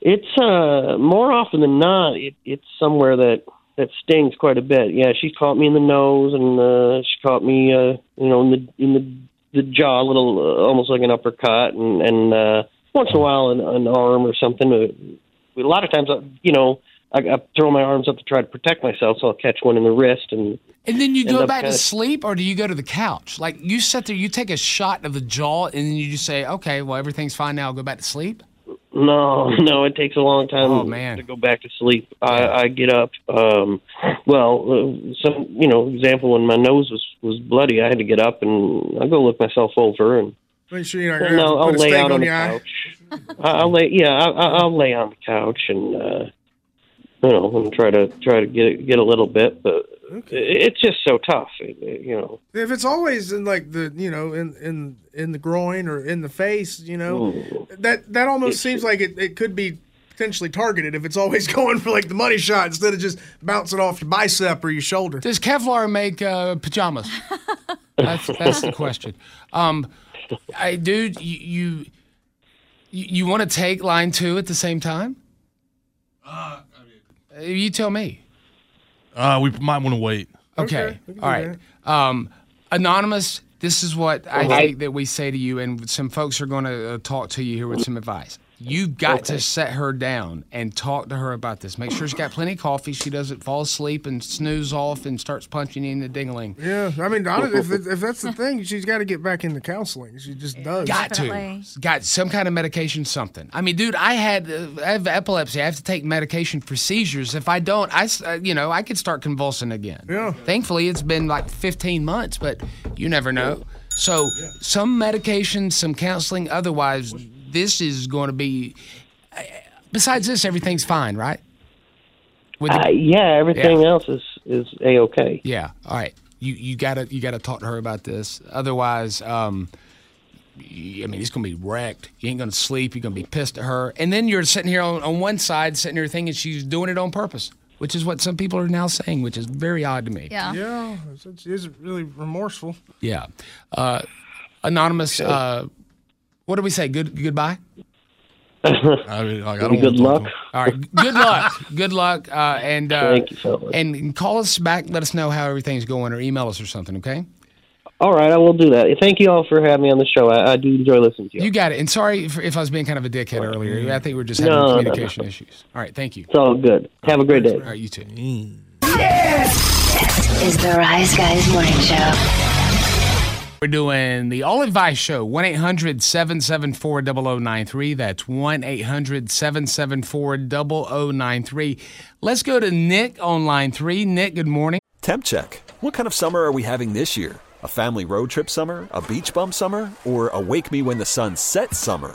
it's 0.00 0.38
uh, 0.40 0.96
more 0.98 1.32
often 1.32 1.60
than 1.60 1.78
not. 1.78 2.16
It, 2.16 2.34
it's 2.44 2.64
somewhere 2.78 3.16
that 3.16 3.42
that 3.76 3.88
stings 4.02 4.34
quite 4.38 4.58
a 4.58 4.62
bit. 4.62 4.92
Yeah, 4.92 5.12
she 5.18 5.30
caught 5.32 5.54
me 5.56 5.66
in 5.66 5.74
the 5.74 5.80
nose, 5.80 6.34
and 6.34 6.58
uh, 6.60 7.02
she 7.02 7.20
caught 7.26 7.42
me, 7.42 7.72
uh, 7.72 7.96
you 8.16 8.28
know, 8.28 8.42
in 8.42 8.50
the 8.50 8.68
in 8.84 8.94
the 8.94 9.16
the 9.52 9.62
jaw, 9.62 10.00
a 10.00 10.04
little, 10.06 10.38
uh, 10.38 10.62
almost 10.68 10.90
like 10.90 11.00
an 11.02 11.10
uppercut, 11.10 11.74
and 11.74 12.02
and 12.02 12.32
uh, 12.34 12.62
once 12.94 13.10
in 13.10 13.16
a 13.16 13.20
while 13.20 13.50
an, 13.50 13.60
an 13.60 13.86
arm 13.88 14.22
or 14.22 14.34
something. 14.34 14.72
Uh, 14.72 15.60
a 15.60 15.66
lot 15.66 15.84
of 15.84 15.90
times, 15.90 16.08
I, 16.10 16.20
you 16.42 16.52
know, 16.52 16.80
I, 17.12 17.18
I 17.20 17.38
throw 17.56 17.70
my 17.70 17.82
arms 17.82 18.08
up 18.08 18.16
to 18.18 18.24
try 18.24 18.40
to 18.40 18.46
protect 18.46 18.82
myself, 18.82 19.18
so 19.20 19.28
I'll 19.28 19.34
catch 19.34 19.58
one 19.62 19.76
in 19.76 19.84
the 19.84 19.90
wrist, 19.90 20.28
and 20.30 20.58
And 20.86 21.00
then 21.00 21.14
you 21.14 21.24
go 21.24 21.46
back 21.46 21.64
to 21.64 21.72
sleep, 21.72 22.24
or 22.24 22.34
do 22.34 22.42
you 22.42 22.54
go 22.54 22.66
to 22.66 22.74
the 22.74 22.82
couch? 22.82 23.38
Like 23.38 23.56
you 23.60 23.80
sit 23.80 24.06
there, 24.06 24.16
you 24.16 24.28
take 24.28 24.50
a 24.50 24.56
shot 24.56 25.04
of 25.04 25.12
the 25.12 25.20
jaw, 25.20 25.66
and 25.66 25.74
then 25.74 25.92
you 25.94 26.10
just 26.10 26.24
say, 26.24 26.46
"Okay, 26.46 26.82
well 26.82 26.96
everything's 26.96 27.34
fine 27.34 27.56
now. 27.56 27.66
I'll 27.66 27.72
go 27.72 27.82
back 27.82 27.98
to 27.98 28.04
sleep." 28.04 28.42
No, 28.92 29.50
no, 29.58 29.84
it 29.84 29.94
takes 29.96 30.16
a 30.16 30.20
long 30.20 30.48
time 30.48 30.70
Oh, 30.70 30.84
man. 30.84 31.16
to 31.18 31.22
go 31.22 31.36
back 31.36 31.62
to 31.62 31.68
sleep. 31.78 32.12
I, 32.20 32.48
I 32.48 32.68
get 32.68 32.92
up. 32.92 33.10
Um, 33.28 33.80
well, 34.26 34.64
uh, 34.72 35.14
some 35.22 35.46
you 35.50 35.68
know 35.68 35.88
example 35.88 36.30
when 36.32 36.46
my 36.46 36.56
nose 36.56 36.90
was 36.90 37.04
was 37.22 37.38
bloody, 37.40 37.82
I 37.82 37.86
had 37.88 37.98
to 37.98 38.04
get 38.04 38.20
up 38.20 38.42
and 38.42 39.02
I 39.02 39.06
go 39.06 39.22
look 39.22 39.38
myself 39.38 39.72
over 39.76 40.18
and 40.18 40.34
Make 40.70 40.86
sure 40.86 41.00
you're 41.00 41.18
not 41.18 41.26
and 41.28 41.36
going 41.36 41.40
to 41.40 41.46
I'll, 41.46 41.58
I'll 41.58 41.70
put 41.72 41.80
lay 41.80 41.88
steak 41.88 41.98
out 42.00 42.04
on 42.06 42.12
on 42.12 42.20
the 42.20 42.26
couch. 42.26 42.62
I- 43.40 43.50
I'll 43.50 43.72
lay 43.72 43.88
yeah, 43.92 44.12
I, 44.12 44.30
I- 44.30 44.58
I'll 44.60 44.76
lay 44.76 44.92
on 44.94 45.10
the 45.10 45.16
couch 45.26 45.60
and 45.68 45.96
uh, 45.96 46.24
you 47.22 47.28
know 47.28 47.56
and 47.62 47.72
try 47.72 47.90
to 47.90 48.06
try 48.22 48.40
to 48.40 48.46
get 48.46 48.86
get 48.86 48.98
a 48.98 49.04
little 49.04 49.26
bit, 49.26 49.62
but 49.62 49.86
it, 50.12 50.24
it's 50.30 50.80
just 50.80 50.98
so 51.06 51.18
tough. 51.18 51.48
It, 51.60 51.76
it- 51.82 52.00
you 52.02 52.16
know, 52.20 52.40
If 52.54 52.70
it's 52.70 52.84
always 52.84 53.32
in 53.32 53.44
like 53.44 53.72
the 53.72 53.92
you 53.96 54.10
know 54.10 54.32
in 54.32 54.54
in 54.60 54.96
in 55.12 55.32
the 55.32 55.38
groin 55.38 55.88
or 55.88 56.04
in 56.04 56.20
the 56.20 56.28
face, 56.28 56.78
you 56.80 56.96
know 56.96 57.66
that 57.78 58.12
that 58.12 58.28
almost 58.28 58.60
seems 58.60 58.84
like 58.84 59.00
it, 59.00 59.18
it 59.18 59.34
could 59.36 59.56
be 59.56 59.78
potentially 60.10 60.50
targeted 60.50 60.94
if 60.94 61.04
it's 61.04 61.16
always 61.16 61.46
going 61.52 61.78
for 61.80 61.90
like 61.90 62.06
the 62.08 62.14
money 62.14 62.38
shot 62.38 62.66
instead 62.68 62.94
of 62.94 63.00
just 63.00 63.18
bouncing 63.42 63.80
off 63.80 64.00
your 64.02 64.08
bicep 64.10 64.62
or 64.64 64.70
your 64.70 64.82
shoulder. 64.82 65.18
Does 65.18 65.40
Kevlar 65.40 65.90
make 65.90 66.22
uh, 66.22 66.54
pajamas? 66.56 67.10
That's 67.96 68.26
that's 68.38 68.60
the 68.60 68.72
question. 68.76 69.14
Um, 69.52 69.86
I 70.56 70.76
dude, 70.76 71.20
you 71.20 71.36
you, 71.38 71.86
you, 72.90 73.04
you 73.08 73.26
want 73.26 73.42
to 73.42 73.48
take 73.48 73.82
line 73.82 74.10
two 74.10 74.38
at 74.38 74.46
the 74.46 74.54
same 74.54 74.80
time? 74.80 75.16
Uh, 76.26 76.60
you 77.40 77.70
tell 77.70 77.90
me. 77.90 78.20
Uh, 79.14 79.40
we 79.42 79.50
might 79.50 79.78
want 79.78 79.94
to 79.94 80.00
wait. 80.00 80.28
Okay. 80.58 80.98
All 81.22 81.28
right. 81.28 81.56
Um, 81.84 82.30
Anonymous, 82.70 83.40
this 83.60 83.82
is 83.82 83.96
what 83.96 84.26
I 84.28 84.46
think 84.46 84.78
that 84.78 84.92
we 84.92 85.04
say 85.04 85.30
to 85.30 85.36
you, 85.36 85.58
and 85.58 85.88
some 85.88 86.08
folks 86.08 86.40
are 86.40 86.46
going 86.46 86.64
to 86.64 86.94
uh, 86.94 86.98
talk 87.02 87.30
to 87.30 87.42
you 87.42 87.56
here 87.56 87.66
with 87.68 87.82
some 87.82 87.96
advice. 87.96 88.38
You've 88.62 88.98
got 88.98 89.24
to 89.26 89.40
set 89.40 89.72
her 89.72 89.92
down 89.92 90.44
and 90.52 90.76
talk 90.76 91.08
to 91.08 91.16
her 91.16 91.32
about 91.32 91.60
this. 91.60 91.78
Make 91.78 91.92
sure 91.92 92.06
she's 92.06 92.12
got 92.12 92.30
plenty 92.30 92.52
of 92.52 92.58
coffee. 92.58 92.92
She 92.92 93.08
doesn't 93.08 93.42
fall 93.42 93.62
asleep 93.62 94.04
and 94.04 94.22
snooze 94.22 94.72
off 94.72 95.06
and 95.06 95.18
starts 95.18 95.46
punching 95.46 95.82
you 95.82 95.92
in 95.92 96.00
the 96.00 96.08
dingling. 96.08 96.56
Yeah, 96.58 96.92
I 97.02 97.08
mean, 97.08 97.24
if, 97.26 97.70
if 97.70 98.00
that's 98.00 98.20
the 98.20 98.32
thing, 98.32 98.62
she's 98.64 98.84
got 98.84 98.98
to 98.98 99.06
get 99.06 99.22
back 99.22 99.44
into 99.44 99.60
counseling. 99.60 100.18
She 100.18 100.34
just 100.34 100.62
does. 100.62 100.86
Got 100.86 101.14
to. 101.14 101.62
Got 101.80 102.04
some 102.04 102.28
kind 102.28 102.46
of 102.46 102.52
medication, 102.52 103.06
something. 103.06 103.48
I 103.52 103.62
mean, 103.62 103.76
dude, 103.76 103.94
I 103.94 104.12
had 104.14 104.50
uh, 104.50 104.68
I 104.84 104.92
have 104.92 105.06
epilepsy. 105.06 105.62
I 105.62 105.64
have 105.64 105.76
to 105.76 105.82
take 105.82 106.04
medication 106.04 106.60
for 106.60 106.76
seizures. 106.76 107.34
If 107.34 107.48
I 107.48 107.60
don't, 107.60 107.90
I 107.94 108.08
uh, 108.26 108.38
you 108.42 108.52
know 108.52 108.70
I 108.70 108.82
could 108.82 108.98
start 108.98 109.22
convulsing 109.22 109.72
again. 109.72 110.04
Yeah. 110.08 110.32
Thankfully, 110.32 110.88
it's 110.88 111.02
been 111.02 111.26
like 111.26 111.48
15 111.48 112.04
months, 112.04 112.36
but 112.36 112.60
you 112.96 113.08
never 113.08 113.32
know. 113.32 113.64
So 113.88 114.30
some 114.60 114.98
medication, 114.98 115.70
some 115.70 115.94
counseling. 115.94 116.50
Otherwise, 116.50 117.14
this 117.52 117.80
is 117.80 118.06
going 118.06 118.28
to 118.28 118.32
be. 118.32 118.74
uh, 119.36 119.42
Besides 119.92 120.26
this, 120.28 120.44
everything's 120.44 120.84
fine, 120.84 121.16
right? 121.16 121.40
With 122.60 122.70
the- 122.72 122.86
uh, 122.86 122.90
yeah, 122.90 123.38
everything 123.38 123.80
Yeah. 123.82 123.88
else 123.88 124.08
is 124.08 124.22
is 124.46 124.66
a 124.80 124.98
okay. 125.00 125.40
yeah. 125.44 125.70
All 125.86 125.96
right. 125.96 126.14
You 126.38 126.54
you 126.54 126.76
gotta 126.76 127.06
you 127.10 127.20
gotta 127.20 127.38
talk 127.38 127.60
to 127.60 127.66
her 127.66 127.76
about 127.76 128.04
this. 128.04 128.40
Otherwise, 128.50 129.20
um, 129.22 129.68
y- 130.56 131.00
I 131.02 131.06
mean, 131.06 131.14
he's 131.14 131.30
gonna 131.30 131.44
be 131.44 131.54
wrecked. 131.54 132.10
You 132.20 132.30
ain't 132.30 132.38
gonna 132.38 132.52
sleep. 132.52 132.94
You're 132.94 133.02
gonna 133.02 133.14
be 133.14 133.24
pissed 133.24 133.58
at 133.58 133.64
her, 133.64 133.92
and 133.96 134.12
then 134.12 134.28
you're 134.28 134.44
sitting 134.44 134.70
here 134.70 134.80
on, 134.82 135.02
on 135.02 135.20
one 135.20 135.38
side, 135.38 135.76
sitting 135.76 135.96
here 135.96 136.06
thinking 136.08 136.32
she's 136.34 136.62
doing 136.64 136.88
it 136.88 136.96
on 136.98 137.10
purpose, 137.10 137.50
which 137.78 137.94
is 137.94 138.04
what 138.04 138.20
some 138.20 138.36
people 138.36 138.58
are 138.58 138.68
now 138.68 138.86
saying, 138.86 139.22
which 139.22 139.36
is 139.36 139.46
very 139.46 139.84
odd 139.84 140.04
to 140.06 140.10
me. 140.12 140.28
Yeah. 140.30 140.52
Yeah, 140.52 140.92
it's- 141.14 141.42
she 141.42 141.52
isn't 141.52 141.74
really 141.80 142.04
remorseful. 142.04 142.76
Yeah. 143.00 143.26
Uh, 143.72 144.02
anonymous. 144.62 145.20
Uh, 145.20 145.66
what 146.50 146.56
do 146.56 146.62
we 146.62 146.70
say? 146.70 146.88
Good 146.88 147.14
goodbye. 147.22 147.58
I 148.62 148.72
mean, 149.24 149.42
like, 149.42 149.62
I 149.62 149.68
don't 149.68 149.80
Good 149.80 149.96
luck. 149.96 150.24
talk 150.24 150.24
to 150.24 150.28
him. 150.28 150.34
All 150.52 150.64
right. 150.64 150.94
Good 150.94 151.14
luck. 151.14 151.62
Good 151.74 151.92
luck. 151.94 152.28
Uh, 152.30 152.58
and 152.60 152.92
uh, 152.92 153.12
Thank 153.12 153.30
you, 153.30 153.36
fellas. 153.38 153.70
and 153.72 153.94
and 153.96 154.14
call 154.14 154.36
us 154.38 154.58
back. 154.58 154.84
Let 154.90 155.02
us 155.02 155.14
know 155.14 155.30
how 155.30 155.48
everything's 155.48 155.86
going, 155.86 156.12
or 156.12 156.20
email 156.20 156.48
us 156.48 156.60
or 156.60 156.66
something. 156.66 156.96
Okay. 156.98 157.24
All 158.00 158.12
right, 158.12 158.30
I 158.30 158.36
will 158.38 158.52
do 158.54 158.70
that. 158.70 158.86
Thank 159.00 159.20
you 159.20 159.30
all 159.30 159.44
for 159.44 159.60
having 159.62 159.82
me 159.84 159.90
on 159.90 159.98
the 159.98 160.06
show. 160.06 160.28
I, 160.30 160.52
I 160.52 160.56
do 160.56 160.68
enjoy 160.74 160.98
listening 161.00 161.28
to 161.30 161.38
you. 161.38 161.44
You 161.44 161.50
got 161.50 161.70
it. 161.72 161.78
And 161.80 161.88
sorry 161.88 162.24
if, 162.24 162.38
if 162.38 162.56
I 162.56 162.60
was 162.60 162.70
being 162.70 162.86
kind 162.86 162.98
of 162.98 163.04
a 163.04 163.10
dickhead 163.10 163.42
earlier. 163.46 163.92
I 163.92 163.98
think 163.98 164.14
we 164.16 164.20
are 164.22 164.24
just 164.24 164.40
having 164.40 164.54
No, 164.54 164.60
no, 164.60 164.66
no. 164.68 164.76
communication 164.90 165.24
issues. 165.26 165.64
All 165.74 165.82
right. 165.82 165.94
Thank 165.94 166.16
you. 166.16 166.24
It's 166.26 166.34
all 166.34 166.54
good. 166.54 166.88
Have 167.04 167.20
a 167.20 167.24
great 167.26 167.42
day. 167.44 167.54
All 167.54 167.60
right. 167.60 167.78
You 167.78 167.88
too. 167.88 168.02
Is 170.42 170.56
the 170.56 170.74
Rise 170.78 171.14
Guys 171.14 171.46
Morning 171.52 171.72
Show. 171.80 172.49
We're 173.62 173.68
doing 173.68 174.30
the 174.30 174.42
All 174.42 174.62
Advice 174.62 174.96
Show, 174.96 175.22
1 175.22 175.44
800 175.44 176.02
774 176.02 177.02
0093. 177.02 177.92
That's 177.92 178.26
1 178.26 178.64
800 178.64 179.30
774 179.30 180.38
0093. 180.38 181.78
Let's 182.22 182.42
go 182.42 182.58
to 182.58 182.70
Nick 182.70 183.22
on 183.22 183.44
line 183.44 183.70
three. 183.70 184.06
Nick, 184.06 184.34
good 184.34 184.46
morning. 184.46 184.80
Temp 185.02 185.24
check. 185.24 185.60
What 185.82 185.92
kind 185.92 186.06
of 186.06 186.14
summer 186.14 186.40
are 186.40 186.52
we 186.52 186.62
having 186.62 186.94
this 186.94 187.18
year? 187.18 187.38
A 187.62 187.68
family 187.68 188.06
road 188.06 188.30
trip 188.30 188.48
summer? 188.48 188.88
A 188.92 189.02
beach 189.02 189.34
bum 189.34 189.52
summer? 189.52 189.92
Or 190.06 190.28
a 190.28 190.40
wake 190.40 190.72
me 190.72 190.80
when 190.80 190.96
the 190.96 191.04
sun 191.04 191.36
sets 191.36 191.76
summer? 191.76 192.14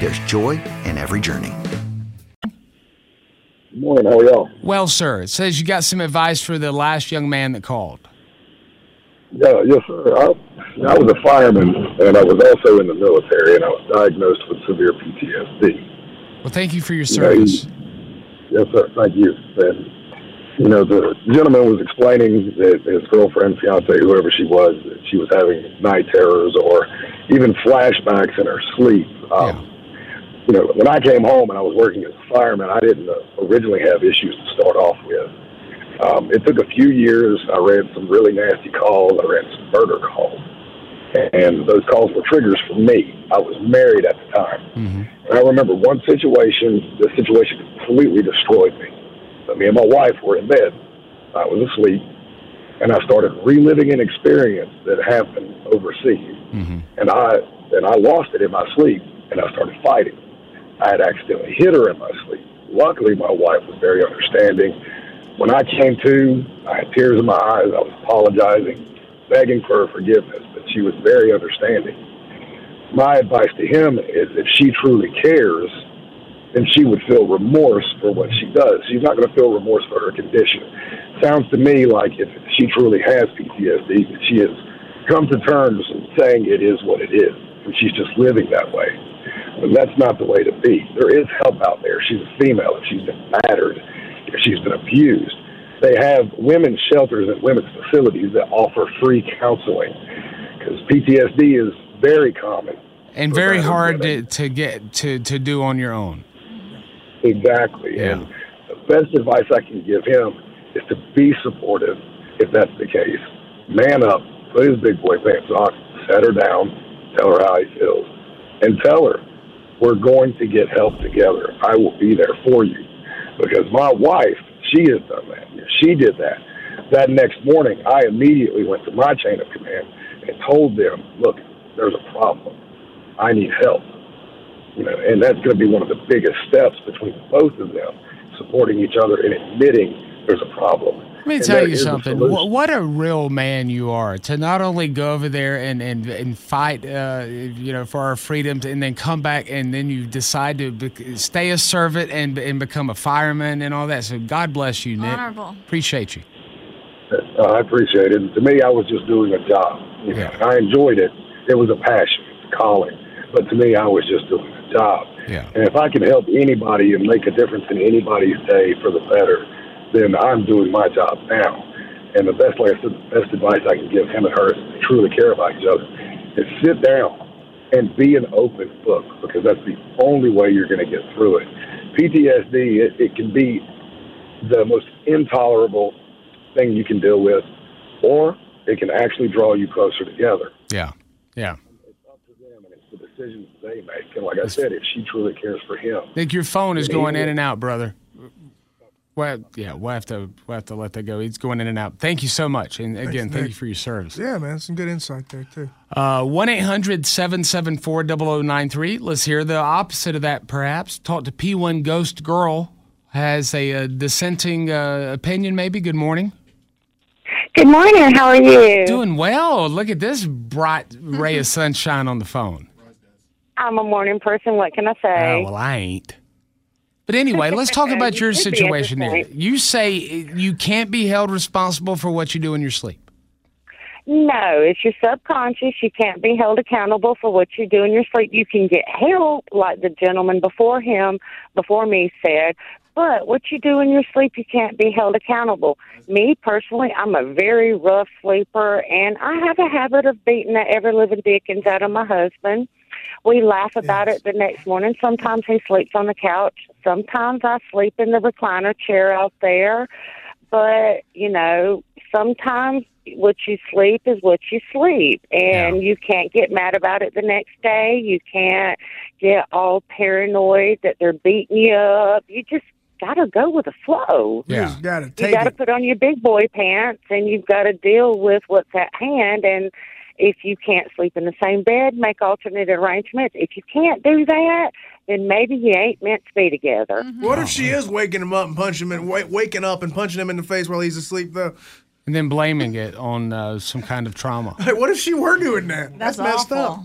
there's 0.00 0.18
joy 0.20 0.52
in 0.84 0.96
every 0.98 1.20
journey. 1.20 1.52
Morning, 3.74 4.06
how 4.10 4.18
are 4.18 4.24
y'all? 4.24 4.48
Well, 4.62 4.88
sir, 4.88 5.22
it 5.22 5.28
says 5.28 5.60
you 5.60 5.66
got 5.66 5.84
some 5.84 6.00
advice 6.00 6.40
for 6.42 6.58
the 6.58 6.72
last 6.72 7.12
young 7.12 7.28
man 7.28 7.52
that 7.52 7.62
called. 7.62 8.00
Yeah, 9.30 9.62
yes, 9.66 9.78
sir. 9.86 10.16
I, 10.16 10.26
I 10.88 10.98
was 10.98 11.12
a 11.12 11.22
fireman, 11.22 11.74
and 12.00 12.16
I 12.16 12.22
was 12.22 12.42
also 12.42 12.80
in 12.80 12.86
the 12.86 12.94
military, 12.94 13.56
and 13.56 13.64
I 13.64 13.68
was 13.68 13.84
diagnosed 13.92 14.40
with 14.48 14.58
severe 14.66 14.92
PTSD. 14.92 16.42
Well, 16.42 16.52
thank 16.52 16.72
you 16.72 16.80
for 16.80 16.94
your 16.94 17.04
You 17.04 17.20
know, 17.20 17.30
service. 17.34 17.64
he- 17.64 17.70
yes, 18.50 18.66
sir. 18.74 18.88
Thank 18.96 19.16
you. 19.16 19.32
And 19.58 19.86
you 20.58 20.68
know, 20.68 20.82
the 20.84 21.14
gentleman 21.32 21.70
was 21.70 21.80
explaining 21.80 22.52
that 22.58 22.80
his 22.84 23.06
girlfriend, 23.12 23.58
fiance, 23.60 23.86
whoever 24.00 24.28
she 24.36 24.44
was, 24.44 24.74
that 24.86 24.98
she 25.10 25.16
was 25.16 25.28
having 25.32 25.62
night 25.80 26.06
terrors 26.12 26.56
or 26.60 26.86
even 27.30 27.54
flashbacks 27.64 28.36
in 28.40 28.46
her 28.46 28.60
sleep. 28.76 29.06
Um, 29.30 29.66
You 30.48 30.56
know, 30.56 30.72
when 30.72 30.88
I 30.88 30.98
came 30.98 31.24
home 31.28 31.52
and 31.52 31.58
I 31.58 31.60
was 31.60 31.76
working 31.76 32.08
as 32.08 32.16
a 32.16 32.24
fireman, 32.32 32.72
I 32.72 32.80
didn't 32.80 33.04
uh, 33.04 33.44
originally 33.44 33.84
have 33.84 34.00
issues 34.00 34.32
to 34.32 34.46
start 34.56 34.80
off 34.80 34.96
with. 35.04 35.28
Um, 36.00 36.32
it 36.32 36.40
took 36.48 36.56
a 36.56 36.68
few 36.72 36.88
years. 36.88 37.36
I 37.52 37.60
ran 37.60 37.84
some 37.92 38.08
really 38.08 38.32
nasty 38.32 38.72
calls. 38.72 39.20
I 39.20 39.28
ran 39.28 39.44
some 39.44 39.68
murder 39.76 40.00
calls. 40.00 40.40
And 41.36 41.68
those 41.68 41.84
calls 41.92 42.08
were 42.16 42.24
triggers 42.32 42.56
for 42.64 42.80
me. 42.80 43.28
I 43.28 43.36
was 43.36 43.60
married 43.60 44.08
at 44.08 44.16
the 44.16 44.28
time. 44.32 44.62
And 45.28 45.36
I 45.36 45.42
remember 45.44 45.76
one 45.76 46.00
situation, 46.08 46.96
this 46.96 47.12
situation 47.12 47.60
completely 47.84 48.24
destroyed 48.24 48.72
me. 48.80 48.88
So 49.44 49.52
me 49.52 49.68
and 49.68 49.76
my 49.76 49.84
wife 49.84 50.16
were 50.24 50.40
in 50.40 50.48
bed. 50.48 50.72
I 51.36 51.44
was 51.44 51.60
asleep. 51.76 52.00
And 52.80 52.88
I 52.88 53.04
started 53.04 53.36
reliving 53.44 53.92
an 53.92 54.00
experience 54.00 54.72
that 54.88 54.96
happened 55.04 55.52
overseas. 55.76 56.40
And 56.96 57.12
I 57.12 57.36
and 57.76 57.84
I 57.84 58.00
lost 58.00 58.32
it 58.32 58.40
in 58.40 58.50
my 58.50 58.64
sleep 58.80 59.04
and 59.28 59.44
I 59.44 59.52
started 59.52 59.76
fighting. 59.84 60.16
I 60.80 60.90
had 60.90 61.00
accidentally 61.00 61.54
hit 61.56 61.74
her 61.74 61.90
in 61.90 61.98
my 61.98 62.10
sleep. 62.26 62.46
Luckily 62.70 63.14
my 63.14 63.30
wife 63.30 63.64
was 63.66 63.78
very 63.80 64.04
understanding. 64.04 64.72
When 65.36 65.50
I 65.54 65.62
came 65.62 65.96
to, 66.04 66.44
I 66.68 66.84
had 66.84 66.92
tears 66.92 67.18
in 67.18 67.26
my 67.26 67.38
eyes. 67.38 67.70
I 67.70 67.82
was 67.82 67.94
apologizing, 68.02 68.84
begging 69.30 69.62
for 69.66 69.86
her 69.86 69.92
forgiveness, 69.92 70.42
but 70.54 70.62
she 70.74 70.82
was 70.82 70.94
very 71.02 71.32
understanding 71.32 72.08
my 72.92 73.16
advice 73.16 73.52
to 73.58 73.66
him 73.66 73.98
is 73.98 74.28
if 74.32 74.46
she 74.54 74.72
truly 74.80 75.10
cares, 75.20 75.68
then 76.54 76.64
she 76.72 76.84
would 76.84 77.02
feel 77.08 77.26
remorse 77.26 77.84
for 78.00 78.12
what 78.12 78.30
she 78.40 78.46
does. 78.54 78.80
She's 78.88 79.02
not 79.02 79.16
going 79.16 79.28
to 79.28 79.34
feel 79.34 79.52
remorse 79.52 79.84
for 79.88 80.00
her 80.00 80.12
condition. 80.12 80.64
Sounds 81.22 81.48
to 81.50 81.58
me 81.58 81.84
like 81.84 82.12
if 82.16 82.28
she 82.56 82.66
truly 82.72 83.00
has 83.04 83.24
PTSD, 83.36 84.28
she 84.28 84.40
has 84.40 84.54
come 85.08 85.26
to 85.28 85.38
terms 85.40 85.84
and 85.90 86.08
saying 86.18 86.46
it 86.46 86.62
is 86.62 86.82
what 86.84 87.00
it 87.02 87.12
is, 87.12 87.36
and 87.64 87.74
she's 87.78 87.92
just 87.92 88.16
living 88.16 88.48
that 88.50 88.72
way. 88.72 88.88
But 89.60 89.74
that's 89.74 89.96
not 89.98 90.18
the 90.18 90.26
way 90.26 90.44
to 90.44 90.52
be. 90.62 90.86
There 90.98 91.10
is 91.10 91.26
help 91.42 91.56
out 91.66 91.82
there. 91.82 92.00
She's 92.08 92.20
a 92.20 92.30
female. 92.38 92.78
If 92.78 92.84
she's 92.88 93.02
been 93.02 93.30
battered, 93.42 93.78
if 94.26 94.34
she's 94.44 94.58
been 94.60 94.74
abused, 94.74 95.34
they 95.82 95.94
have 95.98 96.26
women's 96.38 96.80
shelters 96.92 97.28
and 97.28 97.42
women's 97.42 97.68
facilities 97.74 98.32
that 98.34 98.50
offer 98.50 98.90
free 99.02 99.22
counseling 99.40 99.94
because 100.58 100.78
PTSD 100.90 101.68
is 101.68 101.74
very 102.00 102.32
common. 102.32 102.74
And 103.14 103.34
very 103.34 103.60
hard 103.60 104.02
to, 104.02 104.22
to 104.22 104.48
get 104.48 104.92
to, 104.94 105.18
to 105.18 105.38
do 105.38 105.62
on 105.62 105.78
your 105.78 105.92
own. 105.92 106.24
Exactly. 107.24 107.98
And 107.98 108.28
the 108.68 108.76
best 108.86 109.14
advice 109.14 109.46
I 109.52 109.60
can 109.60 109.84
give 109.84 110.04
him 110.06 110.38
is 110.74 110.82
to 110.88 110.94
be 111.16 111.32
supportive 111.42 111.96
if 112.38 112.52
that's 112.52 112.70
the 112.78 112.86
case. 112.86 113.22
Man 113.68 114.04
up, 114.04 114.20
put 114.54 114.68
his 114.68 114.78
big 114.80 115.02
boy 115.02 115.16
pants 115.18 115.50
on, 115.50 115.70
set 116.08 116.24
her 116.24 116.32
down, 116.32 116.70
tell 117.18 117.32
her 117.32 117.42
how 117.42 117.56
he 117.58 117.66
feels, 117.78 118.06
and 118.62 118.78
tell 118.84 119.06
her, 119.06 119.18
we're 119.80 119.94
going 119.94 120.34
to 120.38 120.46
get 120.46 120.68
help 120.74 120.98
together. 121.00 121.54
I 121.62 121.76
will 121.76 121.98
be 121.98 122.14
there 122.14 122.34
for 122.46 122.64
you. 122.64 122.78
Because 123.38 123.66
my 123.70 123.92
wife, 123.92 124.38
she 124.74 124.82
has 124.90 125.00
done 125.08 125.28
that. 125.30 125.46
She 125.80 125.94
did 125.94 126.18
that. 126.18 126.38
That 126.90 127.10
next 127.10 127.38
morning, 127.44 127.82
I 127.86 128.06
immediately 128.06 128.64
went 128.64 128.84
to 128.86 128.92
my 128.92 129.14
chain 129.14 129.40
of 129.40 129.46
command 129.52 129.86
and 130.26 130.34
told 130.50 130.76
them, 130.76 131.20
look, 131.20 131.36
there's 131.76 131.94
a 131.94 132.12
problem. 132.12 132.56
I 133.18 133.32
need 133.32 133.50
help. 133.62 133.82
You 134.76 134.84
know, 134.84 134.94
and 134.94 135.22
that's 135.22 135.38
going 135.42 135.58
to 135.58 135.62
be 135.62 135.66
one 135.66 135.82
of 135.82 135.88
the 135.88 136.00
biggest 136.08 136.38
steps 136.48 136.76
between 136.86 137.14
both 137.30 137.54
of 137.58 137.74
them, 137.74 137.92
supporting 138.38 138.78
each 138.78 138.94
other 138.98 139.18
and 139.18 139.34
admitting 139.34 140.24
there's 140.26 140.42
a 140.42 140.54
problem. 140.54 141.07
Let 141.28 141.34
me 141.34 141.36
And 141.36 141.44
tell 141.44 141.68
you 141.68 141.76
something. 141.76 142.16
solution. 142.16 142.32
What, 142.34 142.48
what 142.48 142.70
a 142.70 142.80
real 142.80 143.28
man 143.28 143.68
you 143.68 143.90
are 143.90 144.16
to 144.16 144.38
not 144.38 144.62
only 144.62 144.88
go 144.88 145.12
over 145.12 145.28
there 145.28 145.58
and 145.58 145.82
and, 145.82 146.06
and 146.06 146.38
fight, 146.38 146.86
uh, 146.86 147.26
you 147.28 147.72
know, 147.74 147.84
for 147.84 148.00
our 148.00 148.16
freedoms, 148.16 148.64
and 148.64 148.82
then 148.82 148.94
come 148.94 149.20
back 149.20 149.50
and 149.50 149.74
then 149.74 149.90
you 149.90 150.06
decide 150.06 150.56
to 150.58 150.72
bec 150.72 150.98
stay 151.16 151.50
a 151.50 151.58
servant 151.58 152.10
and 152.10 152.38
and 152.38 152.58
become 152.58 152.88
a 152.88 152.94
fireman 152.94 153.60
and 153.60 153.74
all 153.74 153.86
that. 153.88 154.04
So 154.04 154.18
God 154.18 154.54
bless 154.54 154.86
you, 154.86 154.96
Nick. 154.96 155.18
Honorable. 155.18 155.54
Appreciate 155.66 156.16
you. 156.16 156.22
Uh, 157.12 157.42
I 157.42 157.60
appreciate 157.60 158.12
it. 158.12 158.34
To 158.34 158.40
me, 158.40 158.62
I 158.62 158.68
was 158.68 158.86
just 158.88 159.06
doing 159.06 159.34
a 159.34 159.48
job. 159.48 159.80
You 160.06 160.14
know, 160.14 160.30
and 160.32 160.42
I 160.42 160.56
enjoyed 160.56 160.98
it. 160.98 161.10
It 161.48 161.56
was 161.56 161.68
a 161.68 161.76
passion, 161.76 162.24
it's 162.40 162.52
a 162.52 162.56
calling. 162.56 162.96
But 163.34 163.48
to 163.50 163.54
me, 163.54 163.76
I 163.76 163.84
was 163.86 164.08
just 164.08 164.28
doing 164.28 164.48
a 164.48 164.72
job. 164.72 165.06
Yeah. 165.28 165.44
And 165.54 165.68
if 165.68 165.76
I 165.76 165.88
can 165.90 166.02
help 166.02 166.24
anybody 166.28 166.94
and 166.94 167.04
make 167.04 167.26
a 167.26 167.30
difference 167.30 167.64
in 167.70 167.76
anybody's 167.80 168.36
day 168.48 168.72
for 168.80 168.90
the 168.90 169.00
better, 169.12 169.44
then 169.92 170.16
I'm 170.16 170.44
doing 170.44 170.70
my 170.70 170.88
job 170.88 171.18
now. 171.28 171.64
And 172.14 172.26
the 172.26 172.32
best, 172.32 172.58
like 172.58 172.72
I 172.72 172.82
said, 172.82 172.92
the 172.92 173.20
best 173.20 173.32
advice 173.32 173.60
I 173.68 173.76
can 173.76 173.92
give 173.92 174.08
him 174.08 174.24
and 174.24 174.34
her 174.38 174.48
is 174.52 174.56
to 174.56 174.80
truly 174.88 175.10
care 175.14 175.32
about 175.32 175.52
each 175.56 175.66
other 175.68 175.84
is 176.36 176.46
sit 176.64 176.82
down 176.82 177.28
and 177.72 177.94
be 177.96 178.16
an 178.16 178.26
open 178.32 178.68
book 178.84 179.04
because 179.20 179.44
that's 179.44 179.60
the 179.66 179.76
only 180.02 180.30
way 180.30 180.50
you're 180.50 180.68
going 180.68 180.84
to 180.84 180.90
get 180.90 181.04
through 181.14 181.38
it. 181.38 181.48
PTSD, 181.98 182.80
it, 182.80 183.00
it 183.00 183.16
can 183.16 183.32
be 183.32 183.60
the 184.50 184.64
most 184.64 184.86
intolerable 185.06 185.92
thing 186.56 186.72
you 186.72 186.84
can 186.84 187.00
deal 187.00 187.20
with, 187.20 187.44
or 188.02 188.36
it 188.66 188.78
can 188.78 188.90
actually 188.90 189.28
draw 189.28 189.54
you 189.54 189.68
closer 189.72 190.04
together. 190.04 190.52
Yeah. 190.70 190.92
Yeah. 191.34 191.56
It's 191.86 191.98
up 192.08 192.20
to 192.26 192.32
them, 192.42 192.64
and 192.64 192.72
it's 192.72 192.84
the 192.90 192.98
decisions 192.98 193.48
they 193.62 193.80
make. 193.82 194.16
And 194.16 194.24
like 194.24 194.38
I 194.42 194.46
said, 194.46 194.72
if 194.72 194.82
she 194.94 195.04
truly 195.10 195.34
cares 195.34 195.60
for 195.66 195.76
him, 195.76 196.00
think 196.14 196.32
your 196.32 196.44
phone 196.44 196.78
is 196.78 196.88
going 196.88 197.16
in 197.16 197.28
and 197.28 197.40
out, 197.40 197.60
brother. 197.60 197.94
Well, 199.18 199.42
yeah, 199.56 199.72
we'll 199.72 199.94
have 199.94 200.06
to 200.06 200.30
we'll 200.46 200.54
have 200.54 200.66
to 200.66 200.76
let 200.76 200.92
that 200.92 201.02
go. 201.02 201.18
He's 201.18 201.38
going 201.38 201.60
in 201.60 201.66
and 201.66 201.76
out. 201.76 201.98
Thank 201.98 202.22
you 202.22 202.28
so 202.28 202.48
much, 202.48 202.78
and 202.78 202.96
again, 202.96 203.30
thank 203.30 203.42
Nick. 203.42 203.48
you 203.48 203.54
for 203.54 203.66
your 203.66 203.74
service. 203.74 204.16
Yeah, 204.16 204.38
man, 204.38 204.60
some 204.60 204.76
good 204.76 204.86
insight 204.86 205.28
there 205.30 205.44
too. 205.52 205.68
Uh, 205.90 206.22
One 206.22 206.46
0093 206.46 208.98
Let's 208.98 209.24
hear 209.24 209.42
the 209.42 209.56
opposite 209.56 210.14
of 210.14 210.22
that, 210.22 210.46
perhaps. 210.46 211.00
Talk 211.00 211.24
to 211.24 211.32
P1 211.32 211.82
Ghost 211.82 212.22
Girl. 212.22 212.72
Has 213.08 213.52
a, 213.54 213.72
uh 213.72 213.88
dissenting 213.88 214.70
uh, 214.70 215.10
opinion, 215.14 215.56
maybe. 215.56 215.80
Good 215.80 215.96
morning. 215.96 216.30
Good 217.56 217.66
morning. 217.66 218.14
How 218.14 218.28
are 218.28 218.40
you? 218.40 218.86
Doing 218.86 219.16
well. 219.16 219.68
Look 219.68 219.90
at 219.90 219.98
this 219.98 220.26
bright 220.26 220.96
ray 221.00 221.38
of 221.38 221.46
sunshine 221.48 222.06
on 222.06 222.20
the 222.20 222.24
phone. 222.24 222.68
I'm 223.56 223.78
a 223.78 223.82
morning 223.82 224.20
person. 224.20 224.54
What 224.54 224.74
can 224.74 224.86
I 224.86 224.94
say? 225.02 225.40
Oh, 225.40 225.46
well, 225.46 225.56
I 225.56 225.78
ain't. 225.78 226.17
But 227.08 227.16
anyway, 227.16 227.50
let's 227.58 227.70
talk 227.70 227.88
about 227.88 228.20
You 228.20 228.26
your 228.26 228.34
should 228.34 228.52
be 228.52 228.58
at 228.58 228.66
situation 228.66 228.98
there. 229.00 229.16
You 229.28 229.58
say 229.58 229.94
you 229.96 230.54
can't 230.54 230.90
be 230.90 231.08
held 231.08 231.32
responsible 231.32 231.96
for 231.96 232.10
what 232.10 232.34
you 232.34 232.40
do 232.40 232.54
in 232.54 232.60
your 232.60 232.70
sleep. 232.70 233.00
No, 234.06 234.60
it's 234.60 234.82
your 234.84 234.94
subconscious. 235.04 235.74
You 235.82 235.90
can't 235.90 236.22
be 236.22 236.36
held 236.36 236.58
accountable 236.58 237.16
for 237.20 237.30
what 237.30 237.48
you 237.58 237.68
do 237.68 237.82
in 237.82 237.92
your 237.92 238.04
sleep. 238.14 238.30
You 238.32 238.46
can 238.46 238.66
get 238.66 238.84
help, 238.88 239.46
like 239.52 239.80
the 239.82 239.90
gentleman 239.90 240.40
before 240.40 240.80
him, 240.80 241.18
before 241.54 241.84
me 241.84 242.10
said, 242.24 242.56
but 242.98 243.28
what 243.28 243.42
you 243.52 243.60
do 243.60 243.78
in 243.78 243.90
your 243.90 244.02
sleep, 244.12 244.32
you 244.36 244.44
can't 244.50 244.76
be 244.76 244.90
held 244.90 245.14
accountable. 245.14 245.78
Me 246.08 246.34
personally, 246.42 246.92
I'm 246.96 247.14
a 247.14 247.32
very 247.32 247.72
rough 247.72 248.08
sleeper, 248.20 248.80
and 248.90 249.16
I 249.18 249.36
have 249.46 249.56
a 249.60 249.68
habit 249.68 250.04
of 250.04 250.24
beating 250.24 250.54
the 250.54 250.64
ever 250.68 250.92
living 250.92 251.22
dickens 251.24 251.64
out 251.64 251.82
of 251.82 251.92
my 251.92 252.04
husband. 252.04 252.66
We 253.24 253.42
laugh 253.42 253.76
about 253.76 254.08
it 254.08 254.24
the 254.24 254.32
next 254.32 254.66
morning. 254.66 254.94
Sometimes 255.00 255.42
he 255.46 255.60
sleeps 255.66 255.90
on 255.94 256.06
the 256.06 256.14
couch. 256.14 256.54
Sometimes 256.84 257.40
I 257.44 257.58
sleep 257.70 257.94
in 257.98 258.12
the 258.12 258.18
recliner 258.18 258.74
chair 258.78 259.12
out 259.12 259.32
there. 259.40 259.88
But, 260.50 261.02
you 261.14 261.28
know, 261.28 261.82
sometimes 262.14 262.84
what 263.14 263.36
you 263.46 263.58
sleep 263.70 264.02
is 264.06 264.18
what 264.22 264.40
you 264.50 264.60
sleep. 264.72 265.22
And 265.30 265.82
you 265.82 265.96
can't 265.96 266.32
get 266.32 266.50
mad 266.50 266.74
about 266.74 267.02
it 267.02 267.14
the 267.14 267.22
next 267.22 267.60
day. 267.62 268.00
You 268.02 268.18
can't 268.32 268.78
get 269.20 269.46
all 269.52 269.82
paranoid 269.88 270.78
that 270.82 270.96
they're 270.98 271.12
beating 271.12 271.56
you 271.56 271.74
up. 271.74 272.24
You 272.28 272.42
just 272.44 272.64
got 273.00 273.14
to 273.14 273.26
go 273.26 273.50
with 273.50 273.66
the 273.66 273.72
flow. 273.84 274.44
Yeah. 274.46 274.76
Got 274.80 275.16
to 275.16 275.26
You 275.26 275.32
got 275.32 275.44
to 275.44 275.50
put 275.50 275.68
on 275.68 275.84
your 275.84 275.96
big 275.96 276.22
boy 276.22 276.48
pants 276.52 277.02
and 277.10 277.28
you've 277.28 277.46
got 277.46 277.64
to 277.64 277.72
deal 277.72 278.18
with 278.18 278.42
what's 278.48 278.70
at 278.74 278.90
hand. 278.94 279.44
And 279.44 279.70
if 280.18 280.36
you 280.42 280.56
can't 280.56 280.88
sleep 280.96 281.16
in 281.16 281.24
the 281.24 281.32
same 281.42 281.62
bed, 281.62 281.94
make 281.94 282.20
alternate 282.20 282.68
arrangements. 282.68 283.34
If 283.38 283.50
you 283.56 283.62
can't 283.72 284.02
do 284.02 284.26
that, 284.26 284.72
then 285.06 285.28
maybe 285.28 285.54
you 285.54 285.72
ain't 285.76 286.02
meant 286.02 286.22
to 286.26 286.32
be 286.34 286.50
together. 286.50 287.04
What 287.20 287.38
if 287.38 287.48
she 287.48 287.68
is 287.68 287.88
waking 287.88 288.22
him 288.22 288.32
up 288.32 288.46
and 288.48 288.56
punching 288.56 288.88
him, 288.88 288.92
and 288.92 289.08
wa- 289.08 289.24
waking 289.28 289.64
up 289.64 289.82
and 289.82 289.94
punching 289.94 290.20
him 290.20 290.30
in 290.30 290.36
the 290.36 290.42
face 290.42 290.68
while 290.68 290.80
he's 290.80 290.96
asleep? 290.96 291.32
Though, 291.32 291.54
And 292.06 292.14
then 292.14 292.28
blaming 292.28 292.74
it 292.74 292.94
on 292.94 293.32
uh, 293.32 293.58
some 293.58 293.82
kind 293.82 294.06
of 294.06 294.14
trauma. 294.14 294.56
Hey, 294.58 294.72
what 294.72 294.90
if 294.90 294.98
she 294.98 295.14
were 295.14 295.38
doing 295.38 295.68
that? 295.68 295.98
That's, 295.98 296.18
messed 296.18 296.52
up. 296.52 296.80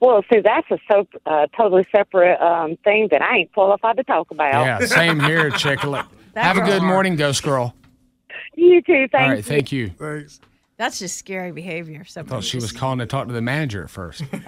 Well, 0.00 0.22
see, 0.32 0.40
that's 0.40 0.70
a 0.70 0.78
so 0.90 1.06
uh, 1.26 1.46
totally 1.56 1.86
separate 1.94 2.40
um, 2.40 2.76
thing 2.84 3.08
that 3.10 3.20
I 3.22 3.38
ain't 3.38 3.52
qualified 3.52 3.96
to 3.96 4.04
talk 4.04 4.30
about. 4.30 4.64
Yeah, 4.64 4.78
same 4.86 5.18
here, 5.18 5.50
chick. 5.50 5.82
Look, 5.82 6.06
Have 6.36 6.56
a 6.56 6.60
good 6.60 6.82
morning, 6.82 7.16
Ghost 7.16 7.42
Girl. 7.42 7.74
You 8.54 8.80
too. 8.82 9.06
Thank 9.10 9.14
All 9.14 9.28
right, 9.28 9.36
you. 9.38 9.42
thank 9.42 9.72
you. 9.72 9.90
Thanks. 9.90 10.40
That's 10.78 10.98
just 11.00 11.18
scary 11.18 11.50
behavior. 11.50 12.04
I 12.16 12.22
thought 12.22 12.44
she 12.44 12.56
was 12.56 12.70
calling 12.70 13.00
to 13.00 13.06
talk 13.06 13.26
to 13.26 13.32
the 13.32 13.42
manager 13.42 13.82
at 13.82 13.90
first. 13.90 14.22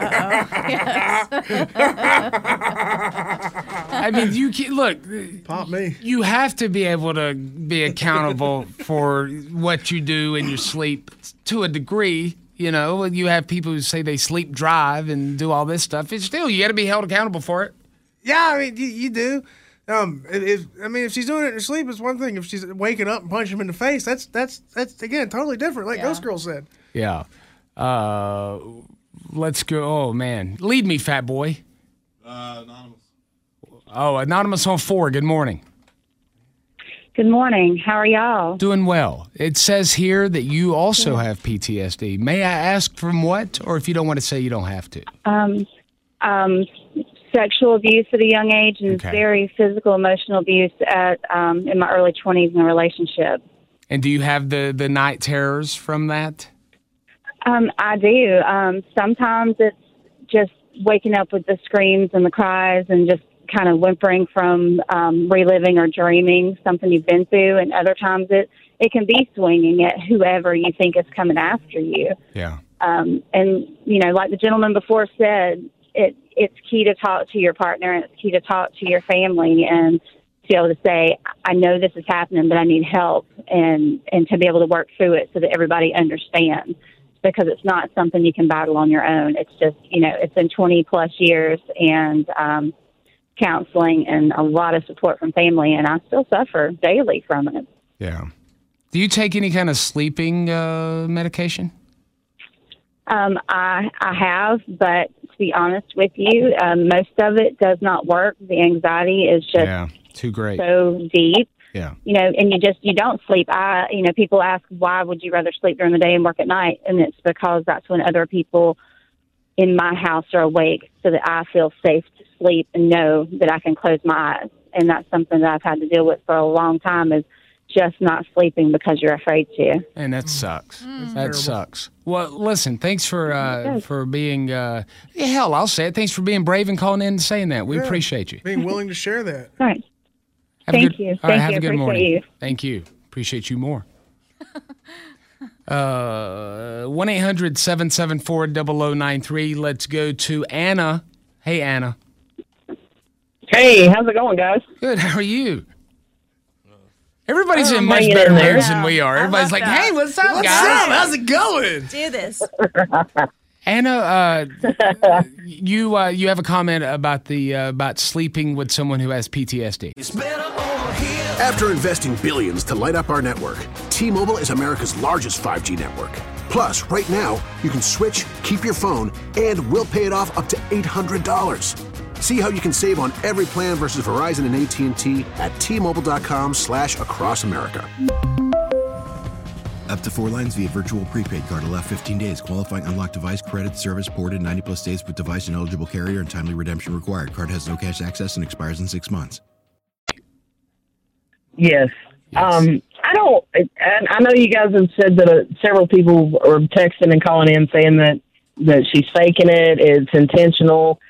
I 3.92 4.12
mean, 4.12 4.32
you 4.32 4.52
can, 4.52 4.76
look. 4.76 4.98
Pop 5.42 5.68
me. 5.68 5.96
You 6.00 6.22
have 6.22 6.54
to 6.56 6.68
be 6.68 6.84
able 6.84 7.14
to 7.14 7.34
be 7.34 7.82
accountable 7.82 8.66
for 8.78 9.26
what 9.26 9.90
you 9.90 10.00
do 10.00 10.36
in 10.36 10.48
your 10.48 10.56
sleep 10.56 11.10
to 11.46 11.64
a 11.64 11.68
degree. 11.68 12.36
You 12.54 12.70
know, 12.70 13.02
you 13.06 13.26
have 13.26 13.48
people 13.48 13.72
who 13.72 13.80
say 13.80 14.02
they 14.02 14.16
sleep 14.16 14.52
drive 14.52 15.08
and 15.08 15.36
do 15.36 15.50
all 15.50 15.64
this 15.64 15.82
stuff. 15.82 16.12
It's 16.12 16.26
still 16.26 16.48
you 16.48 16.62
got 16.62 16.68
to 16.68 16.74
be 16.74 16.86
held 16.86 17.02
accountable 17.02 17.40
for 17.40 17.64
it. 17.64 17.74
Yeah, 18.22 18.52
I 18.54 18.58
mean, 18.58 18.76
you, 18.76 18.86
you 18.86 19.10
do. 19.10 19.42
Um, 19.90 20.24
if, 20.30 20.42
if 20.42 20.66
I 20.82 20.88
mean, 20.88 21.04
if 21.04 21.12
she's 21.12 21.26
doing 21.26 21.44
it 21.44 21.48
in 21.48 21.52
her 21.54 21.60
sleep, 21.60 21.88
it's 21.88 22.00
one 22.00 22.18
thing. 22.18 22.36
If 22.36 22.46
she's 22.46 22.64
waking 22.64 23.08
up 23.08 23.22
and 23.22 23.30
punching 23.30 23.56
him 23.56 23.60
in 23.60 23.66
the 23.66 23.72
face, 23.72 24.04
that's 24.04 24.26
that's 24.26 24.60
that's 24.74 25.02
again 25.02 25.28
totally 25.28 25.56
different. 25.56 25.88
Like 25.88 26.00
Ghost 26.02 26.22
Girl 26.22 26.38
said. 26.38 26.66
Yeah. 26.92 27.24
Uh, 27.76 28.58
let's 29.32 29.62
go. 29.62 29.82
Oh 29.82 30.12
man, 30.12 30.56
lead 30.60 30.86
me, 30.86 30.98
fat 30.98 31.26
boy. 31.26 31.58
Uh, 32.24 32.62
anonymous. 32.64 33.00
Oh, 33.92 34.16
anonymous 34.18 34.66
on 34.66 34.78
four. 34.78 35.10
Good 35.10 35.24
morning. 35.24 35.64
Good 37.16 37.26
morning. 37.26 37.76
How 37.76 37.94
are 37.94 38.06
y'all? 38.06 38.56
Doing 38.56 38.86
well. 38.86 39.28
It 39.34 39.56
says 39.56 39.92
here 39.92 40.28
that 40.28 40.42
you 40.42 40.74
also 40.74 41.16
have 41.16 41.42
PTSD. 41.42 42.18
May 42.20 42.44
I 42.44 42.50
ask 42.50 42.96
from 42.96 43.24
what, 43.24 43.58
or 43.66 43.76
if 43.76 43.88
you 43.88 43.94
don't 43.94 44.06
want 44.06 44.18
to 44.18 44.24
say, 44.24 44.38
you 44.38 44.48
don't 44.48 44.68
have 44.68 44.88
to. 44.90 45.02
Um, 45.24 45.66
um, 46.20 46.64
sexual 47.34 47.74
abuse 47.74 48.06
at 48.12 48.20
a 48.20 48.26
young 48.26 48.52
age 48.52 48.78
and 48.80 48.94
Okay. 48.94 49.10
very 49.10 49.52
physical, 49.56 49.94
emotional 49.94 50.38
abuse 50.38 50.72
at 50.86 51.20
um, 51.34 51.66
in 51.68 51.78
my 51.78 51.90
early 51.90 52.12
twenties 52.12 52.52
in 52.54 52.60
a 52.60 52.64
relationship. 52.64 53.42
And 53.88 54.02
do 54.02 54.08
you 54.10 54.20
have 54.20 54.50
the 54.50 54.72
the 54.76 54.88
night 54.88 55.20
terrors 55.20 55.74
from 55.74 56.06
that? 56.08 56.48
Um, 57.46 57.70
I 57.78 57.96
do. 57.96 58.38
Um, 58.46 58.82
sometimes 58.98 59.56
it's 59.58 59.76
just 60.30 60.52
waking 60.84 61.14
up 61.14 61.32
with 61.32 61.46
the 61.46 61.58
screams 61.64 62.10
and 62.12 62.24
the 62.24 62.30
cries 62.30 62.86
and 62.88 63.08
just 63.08 63.22
kind 63.54 63.68
of 63.68 63.80
whimpering 63.80 64.26
from 64.32 64.80
um, 64.90 65.28
reliving 65.28 65.78
or 65.78 65.88
dreaming 65.88 66.56
something 66.62 66.92
you've 66.92 67.06
been 67.06 67.26
through, 67.26 67.58
and 67.58 67.72
other 67.72 67.94
times 67.94 68.26
it 68.30 68.48
it 68.78 68.92
can 68.92 69.06
be 69.06 69.28
swinging 69.34 69.84
at 69.84 70.00
whoever 70.08 70.54
you 70.54 70.72
think 70.78 70.96
is 70.96 71.04
coming 71.14 71.36
after 71.36 71.80
you. 71.80 72.14
Yeah. 72.34 72.58
Um, 72.80 73.22
and 73.34 73.76
you 73.84 73.98
know, 73.98 74.10
like 74.12 74.30
the 74.30 74.36
gentleman 74.36 74.72
before 74.72 75.06
said, 75.18 75.68
it 75.94 76.16
it's 76.36 76.54
key 76.70 76.84
to 76.84 76.94
talk 76.94 77.28
to 77.30 77.38
your 77.38 77.54
partner 77.54 77.92
and 77.92 78.04
it's 78.04 78.14
key 78.20 78.30
to 78.30 78.40
talk 78.40 78.70
to 78.80 78.88
your 78.88 79.02
family 79.02 79.66
and 79.68 80.00
to 80.00 80.48
be 80.48 80.56
able 80.56 80.68
to 80.68 80.78
say, 80.84 81.18
I 81.44 81.52
know 81.52 81.78
this 81.78 81.92
is 81.96 82.04
happening, 82.08 82.48
but 82.48 82.56
I 82.56 82.64
need 82.64 82.84
help, 82.84 83.26
and 83.48 84.00
and 84.12 84.26
to 84.28 84.38
be 84.38 84.46
able 84.46 84.60
to 84.60 84.66
work 84.66 84.88
through 84.96 85.14
it 85.14 85.30
so 85.32 85.40
that 85.40 85.50
everybody 85.52 85.92
understands 85.94 86.76
because 87.22 87.46
it's 87.48 87.64
not 87.64 87.90
something 87.94 88.24
you 88.24 88.32
can 88.32 88.48
battle 88.48 88.76
on 88.78 88.90
your 88.90 89.04
own. 89.04 89.36
It's 89.36 89.52
just 89.60 89.76
you 89.84 90.00
know, 90.00 90.12
it's 90.20 90.34
been 90.34 90.48
20 90.48 90.84
plus 90.84 91.10
years 91.18 91.60
and 91.78 92.28
um, 92.38 92.74
counseling 93.38 94.06
and 94.08 94.32
a 94.32 94.42
lot 94.42 94.74
of 94.74 94.84
support 94.86 95.18
from 95.18 95.32
family, 95.32 95.74
and 95.74 95.86
I 95.86 95.98
still 96.06 96.26
suffer 96.30 96.70
daily 96.82 97.24
from 97.26 97.48
it. 97.48 97.66
Yeah. 97.98 98.28
Do 98.90 98.98
you 98.98 99.08
take 99.08 99.36
any 99.36 99.50
kind 99.50 99.70
of 99.70 99.76
sleeping 99.76 100.50
uh, 100.50 101.06
medication? 101.08 101.70
Um, 103.06 103.38
I 103.48 103.90
I 104.00 104.14
have, 104.14 104.60
but 104.66 105.10
be 105.40 105.52
honest 105.52 105.96
with 105.96 106.12
you, 106.14 106.54
um, 106.62 106.86
most 106.86 107.10
of 107.18 107.36
it 107.36 107.58
does 107.58 107.78
not 107.80 108.06
work. 108.06 108.36
The 108.40 108.60
anxiety 108.60 109.24
is 109.24 109.42
just 109.44 109.56
yeah. 109.66 109.88
Too 110.12 110.30
great. 110.30 110.58
so 110.58 111.08
deep, 111.12 111.48
Yeah. 111.72 111.94
you 112.04 112.14
know, 112.14 112.30
and 112.38 112.52
you 112.52 112.58
just 112.58 112.78
you 112.82 112.94
don't 112.94 113.20
sleep. 113.26 113.48
I 113.50 113.86
you 113.90 114.02
know, 114.02 114.12
people 114.14 114.42
ask 114.42 114.62
why 114.68 115.02
would 115.02 115.22
you 115.22 115.32
rather 115.32 115.50
sleep 115.60 115.78
during 115.78 115.92
the 115.92 115.98
day 115.98 116.14
and 116.14 116.24
work 116.24 116.38
at 116.38 116.46
night, 116.46 116.80
and 116.86 117.00
it's 117.00 117.16
because 117.24 117.64
that's 117.66 117.88
when 117.88 118.00
other 118.02 118.26
people 118.26 118.76
in 119.56 119.74
my 119.76 119.94
house 119.94 120.26
are 120.34 120.42
awake, 120.42 120.90
so 121.02 121.10
that 121.10 121.22
I 121.24 121.44
feel 121.52 121.72
safe 121.84 122.04
to 122.18 122.24
sleep 122.38 122.68
and 122.74 122.88
know 122.88 123.26
that 123.40 123.50
I 123.50 123.58
can 123.58 123.74
close 123.74 123.98
my 124.04 124.36
eyes. 124.36 124.50
And 124.72 124.88
that's 124.88 125.08
something 125.10 125.40
that 125.40 125.50
I've 125.54 125.62
had 125.62 125.80
to 125.80 125.88
deal 125.88 126.06
with 126.06 126.20
for 126.26 126.36
a 126.36 126.46
long 126.46 126.78
time 126.78 127.12
is 127.12 127.24
just 127.74 128.00
not 128.00 128.26
sleeping 128.34 128.72
because 128.72 129.00
you're 129.00 129.14
afraid 129.14 129.48
to. 129.56 129.80
And 129.96 130.12
that 130.12 130.28
sucks. 130.28 130.80
That 131.14 131.34
sucks. 131.34 131.90
Well, 132.04 132.30
listen, 132.30 132.78
thanks 132.78 133.06
for 133.06 133.32
uh, 133.32 133.80
for 133.80 134.06
being 134.06 134.50
uh, 134.50 134.82
hell, 135.16 135.54
I'll 135.54 135.66
say 135.66 135.86
it. 135.86 135.94
Thanks 135.94 136.12
for 136.12 136.22
being 136.22 136.44
brave 136.44 136.68
and 136.68 136.76
calling 136.78 137.02
in 137.02 137.08
and 137.08 137.22
saying 137.22 137.48
that. 137.50 137.66
We 137.66 137.76
Yeah. 137.76 137.84
appreciate 137.84 138.32
you. 138.32 138.40
Being 138.42 138.64
willing 138.64 138.88
to 138.88 138.94
share 138.94 139.22
that. 139.22 139.50
All 139.60 139.66
right. 139.66 139.82
Have 140.66 140.74
Thank 140.74 140.90
good- 140.92 140.98
you. 140.98 141.06
All 141.08 141.30
right, 141.30 141.38
Thank 141.38 141.40
have 141.42 141.50
you. 141.52 141.56
a 141.56 141.60
good 141.60 141.66
Appreciate 141.68 141.78
morning. 141.84 142.04
you. 142.12 142.22
Thank 142.40 142.64
you. 142.64 142.84
Appreciate 143.08 143.50
you 143.50 143.58
more. 143.58 143.86
Uh, 145.68 146.84
1 146.86 147.08
800 147.08 147.56
774 147.56 148.48
0093. 148.48 149.54
Let's 149.54 149.86
go 149.86 150.10
to 150.10 150.44
Anna. 150.46 151.04
Hey, 151.42 151.62
Anna. 151.62 151.96
Hey, 153.48 153.86
how's 153.86 154.06
it 154.08 154.14
going, 154.14 154.36
guys? 154.36 154.62
Good. 154.80 154.98
How 154.98 155.18
are 155.18 155.22
you? 155.22 155.64
Everybody's 157.30 157.70
in 157.70 157.84
much 157.84 158.08
better 158.12 158.36
in 158.36 158.54
moods 158.54 158.68
than 158.68 158.82
we 158.82 158.98
are. 158.98 159.16
I 159.16 159.20
Everybody's 159.20 159.52
like, 159.52 159.62
that. 159.62 159.84
hey, 159.84 159.92
what's 159.92 160.18
up, 160.18 160.24
What's 160.34 160.48
guys? 160.48 160.82
up? 160.82 160.88
How's 160.88 161.14
it 161.14 161.26
going? 161.26 161.86
Do 161.86 162.10
this. 162.10 162.42
Anna, 163.66 163.90
uh, 163.90 164.46
you 165.44 165.96
uh, 165.96 166.08
you 166.08 166.26
have 166.28 166.40
a 166.40 166.42
comment 166.42 166.82
about 166.82 167.26
the 167.26 167.54
uh, 167.54 167.68
about 167.68 168.00
sleeping 168.00 168.56
with 168.56 168.72
someone 168.72 168.98
who 168.98 169.10
has 169.10 169.28
PTSD. 169.28 169.92
After 171.38 171.70
investing 171.70 172.16
billions 172.16 172.64
to 172.64 172.74
light 172.74 172.96
up 172.96 173.10
our 173.10 173.22
network, 173.22 173.58
T-Mobile 173.90 174.38
is 174.38 174.50
America's 174.50 175.00
largest 175.00 175.40
5G 175.42 175.78
network. 175.78 176.12
Plus, 176.50 176.82
right 176.90 177.08
now, 177.08 177.40
you 177.62 177.70
can 177.70 177.80
switch, 177.80 178.26
keep 178.42 178.64
your 178.64 178.74
phone, 178.74 179.12
and 179.36 179.70
we'll 179.70 179.84
pay 179.86 180.04
it 180.04 180.12
off 180.12 180.36
up 180.36 180.48
to 180.48 180.56
$800. 180.70 182.09
See 182.20 182.40
how 182.40 182.48
you 182.48 182.60
can 182.60 182.72
save 182.72 182.98
on 182.98 183.12
every 183.22 183.46
plan 183.46 183.76
versus 183.76 184.06
Verizon 184.06 184.46
and 184.46 184.54
AT&T 184.54 185.24
at 185.36 185.58
T-Mobile.com 185.60 186.54
slash 186.54 186.98
across 187.00 187.44
America. 187.44 187.88
Up 189.88 190.00
to 190.00 190.10
four 190.10 190.28
lines 190.28 190.54
via 190.54 190.68
virtual 190.68 191.04
prepaid 191.06 191.44
card. 191.48 191.64
Allow 191.64 191.80
15 191.80 192.16
days. 192.16 192.40
Qualifying 192.40 192.84
unlocked 192.84 193.14
device 193.14 193.42
credit 193.42 193.76
service 193.76 194.08
ported 194.08 194.40
90 194.40 194.62
plus 194.62 194.84
days 194.84 195.04
with 195.04 195.16
device 195.16 195.48
and 195.48 195.56
eligible 195.56 195.86
carrier 195.86 196.20
and 196.20 196.30
timely 196.30 196.54
redemption 196.54 196.94
required. 196.94 197.32
Card 197.32 197.50
has 197.50 197.66
no 197.66 197.76
cash 197.76 198.00
access 198.00 198.36
and 198.36 198.44
expires 198.44 198.78
in 198.78 198.86
six 198.86 199.10
months. 199.10 199.40
Yes. 201.56 201.88
Um, 202.36 202.80
I 203.02 203.14
don't. 203.14 203.44
And 203.54 204.08
I 204.08 204.20
know 204.20 204.30
you 204.32 204.48
guys 204.48 204.72
have 204.72 204.88
said 205.00 205.16
that 205.16 205.28
uh, 205.28 205.44
several 205.60 205.88
people 205.88 206.38
are 206.44 206.60
texting 206.60 207.12
and 207.12 207.22
calling 207.22 207.48
in 207.48 207.68
saying 207.72 207.96
that 207.96 208.20
that 208.58 208.86
she's 208.92 209.06
faking 209.16 209.48
it. 209.48 209.80
It's 209.80 210.10
intentional. 210.12 211.00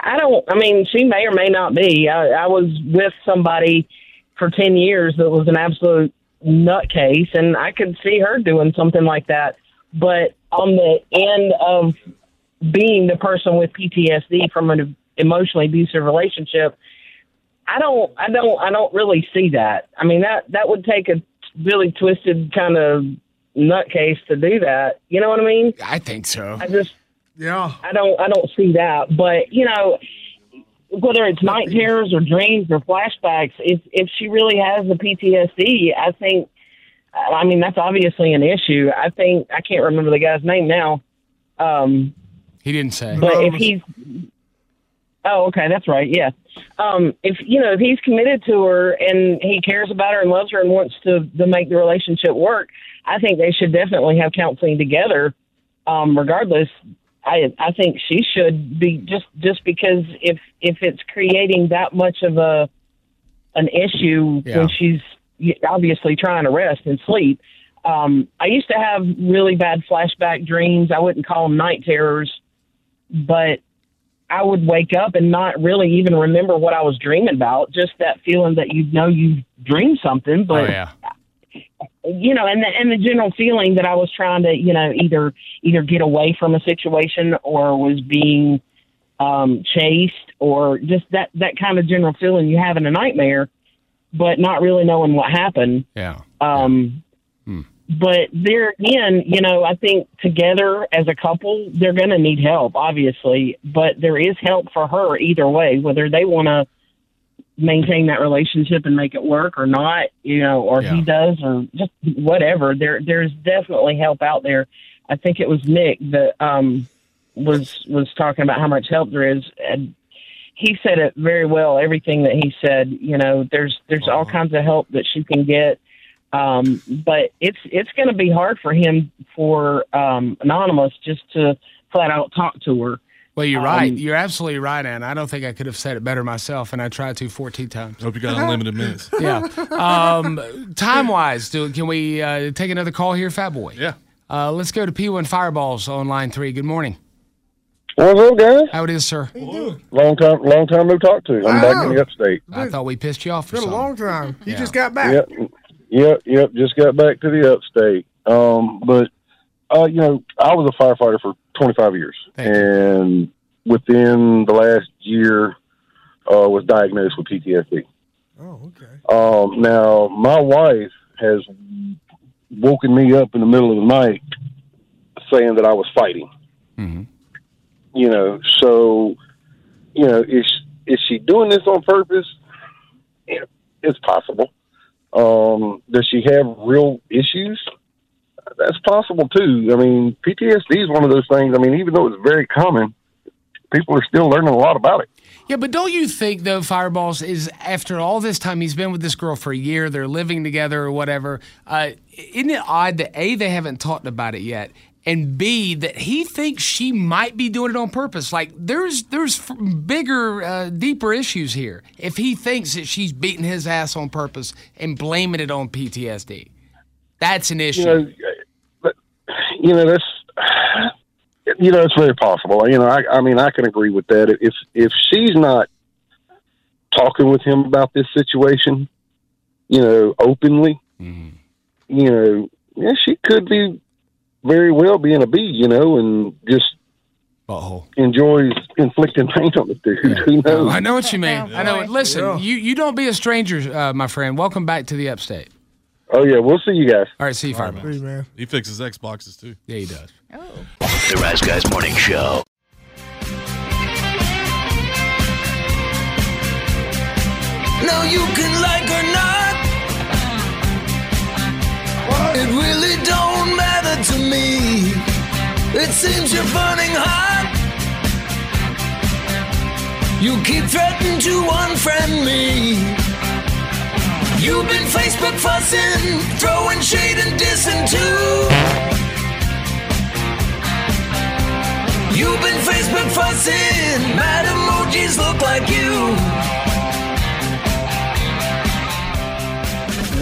I, 0.00 0.16
don't. 0.18 0.44
I 0.48 0.56
mean, 0.56 0.86
she 0.90 1.04
may 1.04 1.26
or 1.26 1.32
may 1.32 1.48
not 1.48 1.74
be. 1.74 2.08
I, 2.08 2.28
I 2.28 2.46
was 2.46 2.66
with 2.84 3.12
somebody 3.24 3.88
for 4.38 4.50
ten 4.50 4.76
years 4.76 5.14
that 5.18 5.30
was 5.30 5.48
an 5.48 5.56
absolute 5.56 6.12
nutcase, 6.44 7.34
and 7.34 7.56
I 7.56 7.72
could 7.72 7.96
see 8.02 8.18
her 8.20 8.38
doing 8.38 8.72
something 8.76 9.04
like 9.04 9.26
that. 9.28 9.56
But 9.94 10.34
on 10.50 10.76
the 10.76 11.00
end 11.12 11.52
of 11.60 11.94
being 12.72 13.06
the 13.06 13.16
person 13.16 13.56
with 13.56 13.72
PTSD 13.72 14.50
from 14.52 14.70
an 14.70 14.96
emotionally 15.16 15.66
abusive 15.66 16.02
relationship, 16.02 16.78
I 17.66 17.78
don't, 17.78 18.12
I 18.16 18.30
don't, 18.30 18.60
I 18.60 18.70
don't 18.70 18.92
really 18.94 19.28
see 19.34 19.50
that. 19.50 19.88
I 19.96 20.04
mean, 20.04 20.22
that 20.22 20.50
that 20.50 20.68
would 20.68 20.84
take 20.84 21.08
a 21.08 21.22
really 21.64 21.92
twisted 21.92 22.52
kind 22.54 22.76
of 22.76 23.04
nutcase 23.56 24.24
to 24.26 24.36
do 24.36 24.60
that. 24.60 25.00
You 25.08 25.20
know 25.20 25.28
what 25.28 25.40
I 25.40 25.44
mean? 25.44 25.74
I 25.84 25.98
think 25.98 26.26
so. 26.26 26.58
I 26.60 26.66
just, 26.66 26.94
yeah, 27.36 27.72
I 27.82 27.92
don't, 27.92 28.20
I 28.20 28.28
don't 28.28 28.50
see 28.56 28.72
that. 28.72 29.16
But 29.16 29.52
you 29.52 29.64
know, 29.64 29.98
whether 30.90 31.24
it's 31.24 31.42
night 31.42 31.68
terrors 31.70 32.12
or 32.12 32.20
dreams 32.20 32.66
or 32.70 32.80
flashbacks, 32.80 33.52
if 33.58 33.80
if 33.92 34.08
she 34.18 34.28
really 34.28 34.58
has 34.58 34.86
the 34.86 34.94
PTSD, 34.94 35.96
I 35.96 36.12
think. 36.12 36.48
I 37.14 37.44
mean, 37.44 37.60
that's 37.60 37.76
obviously 37.76 38.32
an 38.32 38.42
issue. 38.42 38.88
I 38.96 39.10
think 39.10 39.48
I 39.54 39.60
can't 39.60 39.84
remember 39.84 40.10
the 40.10 40.18
guy's 40.18 40.42
name 40.42 40.66
now. 40.66 41.02
Um, 41.58 42.14
He 42.62 42.72
didn't 42.72 42.94
say. 42.94 43.18
but 43.20 43.34
if 43.44 43.52
he's, 43.52 43.80
oh, 45.22 45.44
okay, 45.48 45.68
that's 45.68 45.86
right. 45.86 46.08
Yeah. 46.08 46.30
Um, 46.78 47.12
if 47.22 47.36
you 47.44 47.60
know, 47.60 47.72
if 47.72 47.80
he's 47.80 48.00
committed 48.00 48.42
to 48.46 48.64
her 48.64 48.92
and 48.92 49.38
he 49.42 49.60
cares 49.60 49.90
about 49.90 50.14
her 50.14 50.22
and 50.22 50.30
loves 50.30 50.52
her 50.52 50.60
and 50.62 50.70
wants 50.70 50.94
to 51.04 51.26
to 51.36 51.46
make 51.46 51.68
the 51.68 51.76
relationship 51.76 52.34
work, 52.34 52.70
I 53.04 53.18
think 53.18 53.38
they 53.38 53.52
should 53.52 53.72
definitely 53.72 54.18
have 54.18 54.32
counseling 54.32 54.78
together. 54.78 55.34
Um, 55.86 56.16
regardless, 56.16 56.68
I 57.24 57.52
I 57.58 57.72
think 57.72 57.98
she 58.08 58.22
should 58.34 58.78
be 58.78 58.98
just 58.98 59.26
just 59.38 59.64
because 59.64 60.04
if 60.20 60.38
if 60.60 60.78
it's 60.82 61.00
creating 61.12 61.68
that 61.68 61.92
much 61.92 62.22
of 62.22 62.36
a 62.36 62.68
an 63.54 63.68
issue 63.68 64.42
Yeah. 64.44 64.58
when 64.58 64.68
she's 64.68 65.00
obviously 65.68 66.16
trying 66.16 66.44
to 66.44 66.50
rest 66.50 66.82
and 66.84 67.00
sleep. 67.06 67.40
Um, 67.84 68.28
I 68.38 68.46
used 68.46 68.68
to 68.68 68.74
have 68.74 69.02
really 69.18 69.56
bad 69.56 69.82
flashback 69.90 70.46
dreams. 70.46 70.90
I 70.92 71.00
wouldn't 71.00 71.26
call 71.26 71.48
them 71.48 71.56
night 71.56 71.82
terrors, 71.84 72.32
but 73.10 73.58
I 74.30 74.42
would 74.42 74.66
wake 74.66 74.92
up 74.98 75.14
and 75.14 75.30
not 75.30 75.60
really 75.60 75.90
even 75.98 76.14
remember 76.14 76.56
what 76.56 76.74
I 76.74 76.82
was 76.82 76.96
dreaming 76.98 77.34
about. 77.34 77.72
Just 77.72 77.92
that 77.98 78.20
feeling 78.24 78.54
that 78.54 78.72
you 78.72 78.84
know 78.84 79.08
you 79.08 79.42
dreamed 79.62 79.98
something, 80.02 80.44
but 80.44 80.70
oh 80.70 80.72
yeah. 80.72 80.92
You 82.04 82.34
know, 82.34 82.46
and 82.46 82.62
the 82.62 82.68
and 82.68 82.90
the 82.90 82.96
general 82.96 83.30
feeling 83.36 83.76
that 83.76 83.86
I 83.86 83.94
was 83.94 84.10
trying 84.14 84.42
to, 84.44 84.52
you 84.52 84.72
know, 84.72 84.92
either 84.94 85.32
either 85.62 85.82
get 85.82 86.00
away 86.00 86.36
from 86.38 86.54
a 86.54 86.60
situation 86.60 87.34
or 87.42 87.76
was 87.76 88.00
being 88.00 88.60
um, 89.20 89.62
chased, 89.64 90.32
or 90.38 90.78
just 90.78 91.04
that 91.10 91.30
that 91.34 91.58
kind 91.58 91.78
of 91.78 91.86
general 91.86 92.14
feeling 92.18 92.48
you 92.48 92.58
have 92.58 92.76
in 92.76 92.86
a 92.86 92.90
nightmare, 92.90 93.48
but 94.12 94.38
not 94.38 94.62
really 94.62 94.84
knowing 94.84 95.14
what 95.14 95.30
happened. 95.30 95.84
Yeah. 95.94 96.20
Um, 96.40 97.02
Hmm. 97.44 97.62
But 97.88 98.28
there 98.32 98.70
again, 98.78 99.24
you 99.26 99.40
know, 99.40 99.64
I 99.64 99.74
think 99.74 100.08
together 100.20 100.86
as 100.92 101.08
a 101.08 101.14
couple, 101.14 101.70
they're 101.72 101.92
going 101.92 102.10
to 102.10 102.18
need 102.18 102.40
help, 102.40 102.76
obviously. 102.76 103.58
But 103.64 104.00
there 104.00 104.18
is 104.18 104.36
help 104.40 104.72
for 104.72 104.86
her 104.86 105.16
either 105.18 105.48
way, 105.48 105.78
whether 105.78 106.08
they 106.08 106.24
want 106.24 106.46
to 106.46 106.66
maintain 107.62 108.06
that 108.06 108.20
relationship 108.20 108.84
and 108.84 108.96
make 108.96 109.14
it 109.14 109.22
work 109.22 109.56
or 109.56 109.66
not, 109.66 110.06
you 110.22 110.40
know, 110.40 110.62
or 110.62 110.82
he 110.82 111.00
does 111.00 111.38
or 111.42 111.66
just 111.74 111.92
whatever. 112.02 112.74
There, 112.74 113.00
there's 113.00 113.32
definitely 113.32 113.96
help 113.96 114.20
out 114.20 114.42
there. 114.42 114.66
I 115.08 115.16
think 115.16 115.40
it 115.40 115.48
was 115.48 115.64
Nick 115.64 115.98
that 116.10 116.34
um, 116.40 116.88
was 117.34 117.84
was 117.88 118.12
talking 118.14 118.42
about 118.42 118.58
how 118.58 118.68
much 118.68 118.88
help 118.88 119.10
there 119.10 119.28
is, 119.28 119.44
and 119.58 119.94
he 120.54 120.78
said 120.82 120.98
it 120.98 121.14
very 121.16 121.46
well. 121.46 121.78
Everything 121.78 122.24
that 122.24 122.32
he 122.32 122.54
said, 122.60 122.90
you 123.00 123.18
know, 123.18 123.46
there's 123.50 123.80
there's 123.88 124.08
all 124.08 124.24
kinds 124.24 124.52
of 124.54 124.64
help 124.64 124.88
that 124.90 125.06
she 125.12 125.24
can 125.24 125.44
get. 125.44 125.78
Um, 126.32 126.82
but 127.04 127.32
it's 127.40 127.58
it's 127.64 127.90
going 127.92 128.08
to 128.08 128.14
be 128.14 128.30
hard 128.30 128.58
for 128.60 128.72
him 128.72 129.12
for 129.36 129.84
um, 129.94 130.36
anonymous 130.40 130.92
just 131.04 131.30
to 131.32 131.56
flat 131.90 132.10
out 132.10 132.32
talk 132.34 132.58
to 132.60 132.82
her. 132.82 133.00
Well, 133.34 133.46
you're 133.46 133.62
right. 133.62 133.90
Um, 133.90 133.96
You're 133.96 134.14
absolutely 134.14 134.58
right, 134.58 134.84
Ann. 134.84 135.02
I 135.02 135.14
don't 135.14 135.28
think 135.28 135.44
I 135.46 135.52
could 135.54 135.64
have 135.64 135.76
said 135.76 135.96
it 135.96 136.04
better 136.04 136.22
myself, 136.22 136.74
and 136.74 136.82
I 136.82 136.90
tried 136.90 137.16
to 137.16 137.30
14 137.30 137.68
times. 137.70 138.02
Hope 138.02 138.14
you 138.14 138.20
got 138.20 138.36
unlimited 138.36 138.74
minutes. 138.74 139.08
yeah. 139.20 139.48
Um, 139.70 140.74
time 140.74 141.08
wise, 141.08 141.48
do 141.48 141.70
can 141.70 141.86
we 141.86 142.20
uh, 142.20 142.50
take 142.52 142.70
another 142.70 142.90
call 142.90 143.14
here, 143.14 143.30
Fat 143.30 143.50
Boy? 143.50 143.74
Yeah. 143.78 143.94
Uh, 144.28 144.52
let's 144.52 144.70
go 144.70 144.84
to 144.84 144.92
P1 144.92 145.26
Fireballs 145.26 145.88
on 145.88 146.08
line 146.08 146.30
three. 146.30 146.52
Good 146.52 146.66
morning. 146.66 146.96
What's 147.96 148.20
up, 148.20 148.38
guys? 148.38 148.68
How 148.72 148.84
it 148.84 148.90
is, 148.90 149.04
sir? 149.06 149.30
Long 149.34 150.16
time, 150.16 150.42
long 150.42 150.66
time 150.66 150.86
no 150.86 150.98
talk 150.98 151.24
to. 151.24 151.34
You. 151.34 151.46
I'm 151.46 151.60
back 151.60 151.84
in 151.86 151.94
the 151.94 152.00
upstate. 152.02 152.42
I 152.52 152.68
thought 152.68 152.84
we 152.84 152.96
pissed 152.96 153.24
you 153.24 153.32
off 153.32 153.48
for 153.48 153.56
Been 153.56 153.68
a 153.68 153.70
long 153.70 153.96
time. 153.96 154.36
You 154.44 154.52
Yeah. 154.52 154.58
just 154.58 154.72
got 154.72 154.92
back. 154.94 155.12
Yep, 155.12 155.28
yep, 155.90 156.20
yep. 156.24 156.52
Just 156.54 156.76
got 156.76 156.96
back 156.96 157.20
to 157.20 157.30
the 157.30 157.52
upstate. 157.52 158.06
Um, 158.26 158.80
but 158.84 159.08
uh, 159.74 159.84
you 159.86 160.00
know, 160.00 160.22
I 160.38 160.54
was 160.54 160.70
a 160.74 160.82
firefighter 160.82 161.20
for 161.20 161.34
25 161.58 161.94
years, 161.96 162.16
and 162.36 163.32
within 163.64 164.44
the 164.46 164.52
last 164.52 164.88
year, 165.00 165.56
uh, 166.32 166.48
was 166.48 166.64
diagnosed 166.64 167.16
with 167.18 167.26
PTSD. 167.26 167.84
Oh, 168.40 168.72
okay. 168.76 168.86
Um, 169.08 169.60
now 169.60 170.08
my 170.08 170.40
wife 170.40 170.90
has 171.18 171.40
woken 172.50 172.94
me 172.94 173.14
up 173.14 173.34
in 173.34 173.40
the 173.40 173.46
middle 173.46 173.70
of 173.70 173.76
the 173.76 173.94
night 173.94 174.22
saying 175.32 175.54
that 175.56 175.64
I 175.64 175.72
was 175.72 175.86
fighting. 175.94 176.30
You 177.94 178.08
know, 178.08 178.40
so 178.60 179.14
you 179.94 180.06
know, 180.06 180.22
is 180.26 180.50
is 180.86 181.00
she 181.08 181.18
doing 181.18 181.50
this 181.50 181.66
on 181.66 181.82
purpose? 181.82 182.26
It's 183.82 183.98
possible. 184.00 184.52
Um, 185.12 185.82
does 185.90 186.08
she 186.10 186.22
have 186.26 186.46
real 186.58 187.00
issues? 187.10 187.62
That's 188.58 188.78
possible 188.80 189.28
too. 189.28 189.70
I 189.72 189.76
mean, 189.76 190.16
PTSD 190.26 190.82
is 190.82 190.88
one 190.88 191.04
of 191.04 191.10
those 191.10 191.26
things. 191.30 191.54
I 191.56 191.58
mean, 191.58 191.74
even 191.74 191.94
though 191.94 192.06
it's 192.08 192.22
very 192.22 192.46
common, 192.46 192.94
people 193.72 193.96
are 193.96 194.04
still 194.04 194.28
learning 194.28 194.52
a 194.52 194.56
lot 194.56 194.76
about 194.76 195.02
it. 195.02 195.08
Yeah, 195.48 195.56
but 195.56 195.70
don't 195.70 195.92
you 195.92 196.08
think 196.08 196.42
though, 196.42 196.62
Fireballs 196.62 197.20
is 197.22 197.50
after 197.60 197.98
all 197.98 198.20
this 198.20 198.38
time 198.38 198.60
he's 198.60 198.74
been 198.74 198.92
with 198.92 199.02
this 199.02 199.14
girl 199.14 199.36
for 199.36 199.52
a 199.52 199.56
year, 199.56 199.90
they're 199.90 200.08
living 200.08 200.44
together 200.44 200.82
or 200.82 200.92
whatever. 200.92 201.40
Uh, 201.66 201.90
isn't 202.12 202.50
it 202.50 202.62
odd 202.66 202.98
that 202.98 203.10
a 203.18 203.34
they 203.34 203.50
haven't 203.50 203.80
talked 203.80 204.06
about 204.06 204.34
it 204.34 204.42
yet, 204.42 204.70
and 205.04 205.36
b 205.36 205.74
that 205.74 205.96
he 205.98 206.24
thinks 206.24 206.62
she 206.62 206.92
might 206.92 207.36
be 207.36 207.48
doing 207.48 207.70
it 207.70 207.76
on 207.76 207.90
purpose? 207.90 208.32
Like 208.32 208.52
there's 208.56 209.04
there's 209.04 209.40
bigger, 209.40 210.42
uh, 210.42 210.70
deeper 210.70 211.12
issues 211.12 211.54
here. 211.54 211.82
If 211.98 212.16
he 212.16 212.34
thinks 212.34 212.74
that 212.74 212.86
she's 212.86 213.12
beating 213.12 213.44
his 213.44 213.66
ass 213.66 213.96
on 213.96 214.10
purpose 214.10 214.54
and 214.76 214.96
blaming 214.96 215.40
it 215.40 215.50
on 215.50 215.68
PTSD, 215.68 216.50
that's 217.18 217.50
an 217.50 217.60
issue. 217.60 217.80
You 217.80 217.86
know, 217.86 218.12
you 219.62 219.72
know 219.72 219.86
that's 219.86 220.04
you 221.58 221.70
know 221.70 221.82
it's 221.82 221.94
very 221.94 222.14
possible. 222.14 222.68
You 222.68 222.78
know, 222.78 222.86
I, 222.86 223.02
I 223.10 223.20
mean, 223.20 223.38
I 223.38 223.50
can 223.50 223.64
agree 223.64 223.90
with 223.90 224.06
that. 224.08 224.36
If 224.40 224.54
if 224.74 224.92
she's 225.10 225.34
not 225.34 225.68
talking 226.90 227.28
with 227.30 227.42
him 227.42 227.60
about 227.60 227.92
this 227.94 228.06
situation, 228.12 228.88
you 229.68 229.80
know, 229.80 230.14
openly, 230.18 230.80
you 230.98 232.10
know, 232.10 232.48
yeah, 232.76 232.92
she 233.04 233.16
could 233.24 233.48
be 233.48 233.80
very 234.44 234.72
well 234.72 234.98
being 234.98 235.22
a 235.22 235.26
bee, 235.26 235.40
you 235.40 235.68
know, 235.68 235.96
and 235.98 236.36
just 236.48 236.74
enjoys 237.96 238.52
inflicting 238.76 239.28
pain 239.28 239.52
on 239.56 239.68
the 239.68 239.74
dude. 239.74 240.18
Who 240.18 240.42
knows? 240.42 240.44
Oh, 240.46 240.68
I 240.68 240.80
know 240.80 240.94
what 240.94 241.12
you 241.12 241.18
mean. 241.18 241.54
I 241.54 241.62
know. 241.62 241.80
Listen, 241.88 242.38
you 242.38 242.56
you 242.56 242.74
don't 242.74 242.96
be 242.96 243.06
a 243.08 243.14
stranger, 243.14 243.74
uh, 243.76 243.92
my 243.92 244.06
friend. 244.08 244.36
Welcome 244.36 244.66
back 244.66 244.86
to 244.86 244.96
the 244.96 245.08
Upstate. 245.08 245.50
Oh 246.14 246.24
yeah, 246.24 246.38
we'll 246.38 246.58
see 246.58 246.72
you 246.72 246.90
guys. 246.90 247.06
All 247.18 247.26
right, 247.26 247.34
see 247.34 247.48
you, 247.48 247.54
Fireman. 247.54 248.04
man. 248.04 248.26
He 248.36 248.44
fixes 248.44 248.80
Xboxes 248.80 249.40
too. 249.40 249.56
Yeah, 249.66 249.78
he 249.78 249.86
does. 249.86 250.10
Oh. 250.34 250.66
The 251.08 251.16
Rise 251.16 251.40
Guys 251.40 251.68
Morning 251.70 251.94
Show. 251.94 252.42
Now 257.84 258.02
you 258.04 258.20
can 258.36 258.52
like 258.60 258.88
or 258.98 259.04
not. 259.12 259.42
It 262.34 262.48
really 262.48 262.96
don't 263.04 263.56
matter 263.56 264.02
to 264.12 264.18
me. 264.18 264.92
It 265.74 265.90
seems 265.92 266.32
you're 266.32 266.44
burning 266.44 266.94
hot. 266.94 267.48
You 270.20 270.40
keep 270.44 270.64
threatening 270.64 271.18
to 271.20 271.42
unfriend 271.42 272.24
me. 272.24 273.01
You've 274.42 274.66
been 274.66 274.82
Facebook 274.88 275.38
fussing, 275.38 276.18
throwing 276.36 276.80
shade 276.80 277.16
and 277.16 277.38
dissing 277.38 277.88
too. 277.88 278.48
You've 282.18 282.40
been 282.40 282.58
Facebook 282.62 283.08
fussing, 283.12 284.16
mad 284.16 284.46
emojis 284.46 285.16
look 285.16 285.40
like 285.40 285.68
you. 285.70 286.16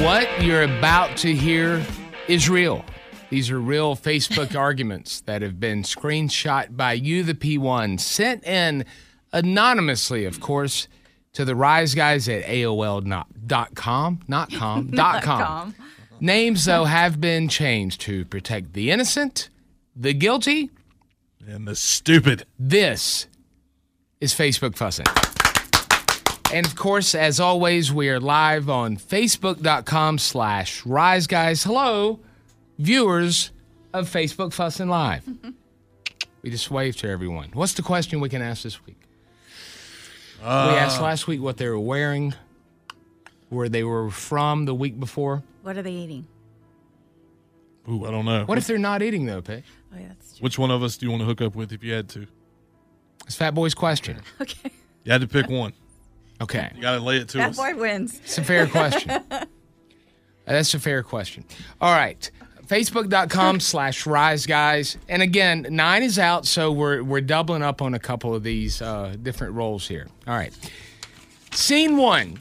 What 0.05 0.43
you're 0.43 0.65
about 0.65 1.17
to 1.19 1.35
hear 1.35 1.83
is 2.29 2.51
real. 2.51 2.85
These 3.31 3.51
are 3.51 3.59
real 3.59 3.97
Facebook 3.97 4.55
arguments 4.59 5.23
that 5.23 5.41
have 5.41 5.59
been 5.59 5.83
screenshot 5.83 6.77
by 6.77 6.93
you, 6.93 7.23
the 7.23 7.33
P1, 7.33 7.99
sent 7.99 8.45
in 8.45 8.85
anonymously, 9.33 10.27
of 10.27 10.41
course, 10.41 10.89
to 11.35 11.45
the 11.45 11.55
Rise 11.55 11.95
Guys 11.95 12.29
at 12.29 12.45
AOL 12.45 13.05
not, 13.05 13.29
dot 13.47 13.75
com, 13.75 14.21
not 14.29 14.53
com, 14.55 14.89
dot 14.89 15.23
com. 15.23 15.41
com. 15.41 15.75
Names, 16.21 16.65
though, 16.67 16.85
have 16.85 17.21
been 17.21 17.49
changed 17.49 18.01
to 18.03 18.25
protect 18.27 18.75
the 18.75 18.91
innocent, 18.91 19.49
the 19.97 20.13
guilty, 20.13 20.71
and 21.47 21.67
the 21.67 21.75
stupid. 21.75 22.45
This 22.59 23.27
is 24.21 24.35
Facebook 24.35 24.77
fussing. 24.77 25.07
And 26.53 26.67
of 26.67 26.75
course, 26.77 27.15
as 27.15 27.39
always, 27.41 27.93
we 27.93 28.09
are 28.09 28.21
live 28.21 28.69
on 28.69 28.97
facebook.com 28.97 30.19
slash 30.19 30.85
rise 30.85 31.27
guys. 31.27 31.63
Hello, 31.63 32.19
viewers 32.79 33.53
of 33.95 34.11
Facebook 34.11 34.53
Fussing 34.53 34.89
Live. 34.89 35.23
we 36.43 36.51
just 36.51 36.71
wave 36.71 36.97
to 36.99 37.09
everyone. 37.09 37.51
What's 37.55 37.75
the 37.75 37.83
question 37.83 38.21
we 38.21 38.29
can 38.29 38.43
ask 38.43 38.65
this 38.65 38.85
week? 38.85 39.00
We 40.41 40.47
asked 40.47 41.01
last 41.01 41.27
week 41.27 41.41
what 41.41 41.57
they 41.57 41.69
were 41.69 41.79
wearing, 41.79 42.35
where 43.49 43.69
they 43.69 43.85
were 43.85 44.11
from 44.11 44.65
the 44.65 44.75
week 44.75 44.99
before. 44.99 45.43
What 45.63 45.77
are 45.77 45.83
they 45.83 45.93
eating? 45.93 46.27
Ooh, 47.89 48.07
I 48.07 48.11
don't 48.11 48.25
know. 48.25 48.45
What 48.45 48.59
if 48.59 48.67
they're 48.67 48.79
not 48.79 49.03
eating 49.03 49.27
though, 49.27 49.43
Paige? 49.43 49.65
Oh, 49.93 49.99
yeah, 49.99 50.09
that's 50.09 50.41
Which 50.41 50.59
one 50.59 50.71
of 50.71 50.83
us 50.83 50.97
do 50.97 51.07
you 51.07 51.11
want 51.11 51.21
to 51.23 51.27
hook 51.27 51.41
up 51.41 51.55
with 51.55 51.73
if 51.73 51.83
you 51.83 51.93
had 51.93 52.09
to? 52.11 52.27
It's 53.27 53.37
Fat 53.37 53.55
Boy's 53.55 53.75
question. 53.75 54.19
Okay. 54.41 54.71
You 55.05 55.13
had 55.13 55.21
to 55.23 55.27
pick 55.29 55.49
one. 55.49 55.73
Okay. 56.41 56.71
You 56.75 56.83
got 56.83 56.97
to 56.97 57.01
lay 57.01 57.17
it 57.19 57.29
to 57.31 57.39
That 57.39 57.51
us. 57.51 57.57
boy 57.57 57.75
wins. 57.77 58.19
It's 58.25 58.39
a 58.39 58.45
fair 58.45 58.67
question. 58.67 59.11
Uh, 59.11 59.45
That's 60.47 60.73
a 60.75 60.79
fair 60.81 61.03
question. 61.03 61.45
All 61.81 61.93
right. 61.95 62.31
Facebook.com 62.71 63.59
slash 63.61 64.07
rise 64.07 64.47
guys. 64.47 64.97
And 65.09 65.23
again, 65.23 65.67
nine 65.71 66.03
is 66.05 66.19
out, 66.19 66.47
so 66.47 66.71
we're 66.71 67.03
we're 67.03 67.21
doubling 67.21 67.63
up 67.63 67.83
on 67.83 67.95
a 67.95 67.99
couple 67.99 68.35
of 68.35 68.45
these 68.45 68.81
uh, 68.81 69.17
different 69.21 69.55
roles 69.55 69.89
here. 69.89 70.07
All 70.27 70.35
right. 70.35 70.53
Scene 71.53 71.97
one. 71.97 72.41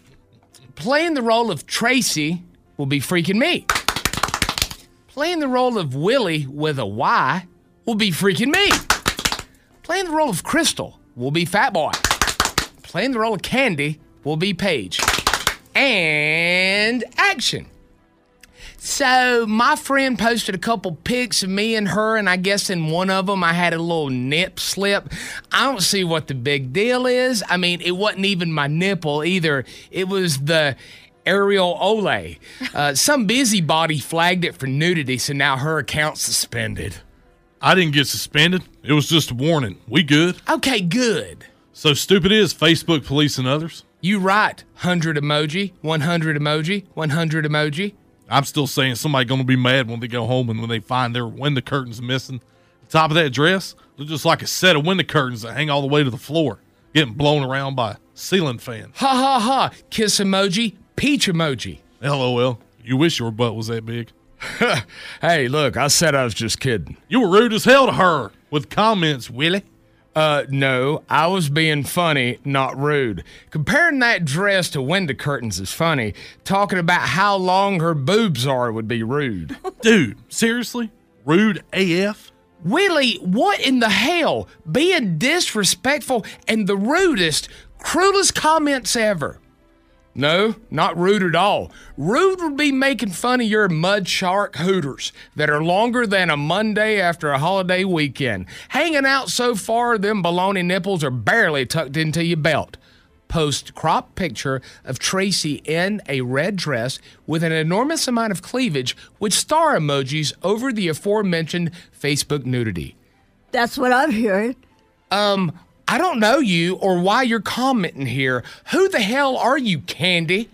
Playing 0.76 1.16
the 1.16 1.22
role 1.22 1.52
of 1.52 1.66
Tracy 1.66 2.44
will 2.78 2.86
be 2.86 3.00
freaking 3.00 3.38
me. 3.38 3.66
Playing 5.08 5.40
the 5.40 5.48
role 5.48 5.78
of 5.78 5.96
Willie 5.96 6.46
with 6.48 6.80
a 6.80 6.86
Y 6.86 7.46
will 7.86 7.96
be 7.96 8.12
freaking 8.12 8.54
me. 8.54 8.70
Playing 9.84 10.06
the 10.06 10.12
role 10.12 10.30
of 10.30 10.44
Crystal 10.44 11.00
will 11.16 11.32
be 11.32 11.44
Fat 11.44 11.74
Boy. 11.74 11.92
Playing 12.84 13.12
the 13.12 13.20
role 13.20 13.34
of 13.34 13.42
Candy 13.42 14.00
will 14.24 14.38
be 14.38 14.54
Paige. 14.54 15.02
And 15.76 17.04
action. 17.18 17.66
So 18.82 19.46
my 19.46 19.76
friend 19.76 20.18
posted 20.18 20.56
a 20.56 20.58
couple 20.58 20.94
pics 21.04 21.44
of 21.44 21.50
me 21.50 21.76
and 21.76 21.90
her, 21.90 22.16
and 22.16 22.30
I 22.30 22.38
guess 22.38 22.70
in 22.70 22.88
one 22.88 23.10
of 23.10 23.26
them 23.26 23.44
I 23.44 23.52
had 23.52 23.74
a 23.74 23.78
little 23.78 24.10
nip 24.10 24.58
slip. 24.58 25.12
I 25.52 25.66
don't 25.66 25.84
see 25.84 26.06
what 26.06 26.28
the 26.28 26.34
big 26.34 26.72
deal 26.72 27.06
is. 27.06 27.44
I 27.50 27.58
mean, 27.58 27.82
it 27.82 27.92
wasn't 27.92 28.26
even 28.26 28.54
my 28.54 28.68
nipple 28.68 29.24
either. 29.24 29.66
It 29.92 30.08
was 30.08 30.40
the 30.40 30.78
areola. 31.26 32.40
Uh, 32.74 32.94
some 32.96 33.26
busybody 33.26 34.00
flagged 34.00 34.46
it 34.46 34.56
for 34.56 34.66
nudity, 34.68 35.18
so 35.18 35.34
now 35.34 35.58
her 35.58 35.78
account's 35.78 36.22
suspended. 36.22 36.96
I 37.62 37.76
didn't 37.76 37.94
get 37.94 38.08
suspended. 38.08 38.64
It 38.82 38.94
was 38.94 39.10
just 39.10 39.32
a 39.32 39.36
warning. 39.36 39.78
We 39.90 40.04
good. 40.04 40.38
Okay, 40.50 40.80
good. 40.80 41.46
So 41.74 41.94
stupid 41.94 42.32
is 42.32 42.54
Facebook 42.54 43.06
police 43.06 43.38
and 43.38 43.48
others. 43.48 43.84
You 44.00 44.20
right. 44.20 44.64
100 44.76 45.18
emoji, 45.18 45.74
100 45.82 46.38
emoji, 46.38 46.86
100 46.94 47.46
emoji. 47.46 47.94
I'm 48.30 48.44
still 48.44 48.68
saying 48.68 48.96
somebody 48.96 49.26
gonna 49.26 49.44
be 49.44 49.56
mad 49.56 49.90
when 49.90 50.00
they 50.00 50.08
go 50.08 50.26
home 50.26 50.50
and 50.50 50.60
when 50.60 50.70
they 50.70 50.80
find 50.80 51.16
their 51.16 51.28
window 51.28 51.62
curtains 51.62 52.02
missing. 52.02 52.42
Top 52.90 53.12
of 53.12 53.16
that 53.16 53.32
dress 53.32 53.76
look 53.98 54.08
just 54.08 54.26
like 54.26 54.42
a 54.42 54.48
set 54.48 54.76
of 54.76 54.86
window 54.86 55.04
curtains 55.04 55.44
that 55.44 55.54
hang 55.54 55.70
all 55.70 55.82
the 55.82 55.88
way 55.88 56.04
to 56.04 56.10
the 56.10 56.18
floor, 56.18 56.60
getting 56.94 57.14
blown 57.14 57.44
around 57.44 57.76
by 57.76 57.92
a 57.92 57.98
ceiling 58.14 58.58
fan. 58.58 58.92
Ha 58.96 59.08
ha 59.08 59.40
ha. 59.40 59.72
Kiss 59.90 60.20
emoji, 60.20 60.76
peach 60.96 61.28
emoji. 61.28 61.80
LOL. 62.02 62.60
You 62.84 62.98
wish 62.98 63.20
your 63.20 63.32
butt 63.32 63.56
was 63.56 63.68
that 63.68 63.86
big. 63.86 64.12
hey, 65.22 65.48
look, 65.48 65.76
I 65.78 65.88
said 65.88 66.16
I 66.16 66.24
was 66.24 66.34
just 66.34 66.60
kidding. 66.60 66.98
You 67.08 67.22
were 67.22 67.30
rude 67.30 67.54
as 67.54 67.66
hell 67.66 67.86
to 67.88 67.94
her 67.94 68.32
with 68.50 68.70
comments, 68.70 69.30
Willie. 69.30 69.64
Uh, 70.16 70.44
no, 70.50 71.04
I 71.10 71.28
was 71.28 71.50
being 71.50 71.84
funny, 71.84 72.40
not 72.44 72.78
rude. 72.78 73.24
Comparing 73.52 74.00
that 74.00 74.26
dress 74.26 74.70
to 74.72 74.82
window 74.82 75.14
curtains 75.14 75.60
is 75.60 75.72
funny. 75.72 76.14
Talking 76.44 76.80
about 76.80 77.02
how 77.02 77.36
long 77.36 77.80
her 77.80 77.94
boobs 77.94 78.46
are 78.48 78.72
would 78.72 78.88
be 78.88 79.04
rude. 79.04 79.56
Dude, 79.82 80.18
seriously? 80.28 80.92
Rude 81.26 81.64
AF? 81.72 82.32
Willie, 82.64 83.16
what 83.22 83.60
in 83.60 83.80
the 83.80 83.90
hell? 83.90 84.50
Being 84.70 85.18
disrespectful 85.18 86.26
and 86.48 86.68
the 86.68 86.76
rudest, 86.76 87.48
cruelest 87.78 88.36
comments 88.36 88.96
ever. 88.96 89.40
No, 90.16 90.56
not 90.70 90.98
rude 90.98 91.24
at 91.24 91.36
all. 91.36 91.72
Rude 91.96 92.42
would 92.42 92.58
be 92.58 92.72
making 92.72 93.12
fun 93.12 93.42
of 93.42 93.48
your 93.48 93.70
mud 93.70 94.08
shark 94.08 94.58
hooters 94.58 95.14
that 95.36 95.50
are 95.50 95.64
longer 95.64 96.06
than 96.06 96.30
a 96.30 96.38
Monday 96.38 97.00
after 97.00 97.32
a 97.32 97.40
holiday 97.40 97.84
weekend, 97.84 98.48
hanging 98.70 99.06
out 99.06 99.30
so 99.30 99.56
far 99.56 99.98
them 99.98 100.24
baloney 100.24 100.66
nipples 100.66 101.04
are 101.04 101.12
barely 101.12 101.66
tucked 101.66 101.96
into 101.96 102.26
your 102.26 102.38
belt. 102.38 102.78
Post 103.28 103.76
crop 103.76 104.16
picture 104.16 104.60
of 104.84 104.98
Tracy 104.98 105.62
in 105.64 106.02
a 106.10 106.22
red 106.22 106.56
dress 106.56 106.98
with 107.28 107.44
an 107.44 107.52
enormous 107.52 108.08
amount 108.08 108.32
of 108.32 108.42
cleavage 108.42 108.98
with 109.20 109.34
star 109.34 109.78
emojis 109.78 110.34
over 110.42 110.74
the 110.74 110.88
aforementioned 110.88 111.72
Facebook 111.98 112.44
nudity. 112.46 112.96
That's 113.52 113.78
what 113.78 113.94
I'm 113.94 114.12
hearing. 114.12 114.56
Um, 115.12 115.58
I 115.92 115.98
don't 115.98 116.20
know 116.20 116.38
you 116.38 116.76
or 116.76 117.00
why 117.02 117.24
you're 117.24 117.40
commenting 117.40 118.06
here. 118.06 118.44
Who 118.72 118.90
the 118.90 119.00
hell 119.00 119.36
are 119.36 119.58
you, 119.58 119.80
Candy? 119.80 120.48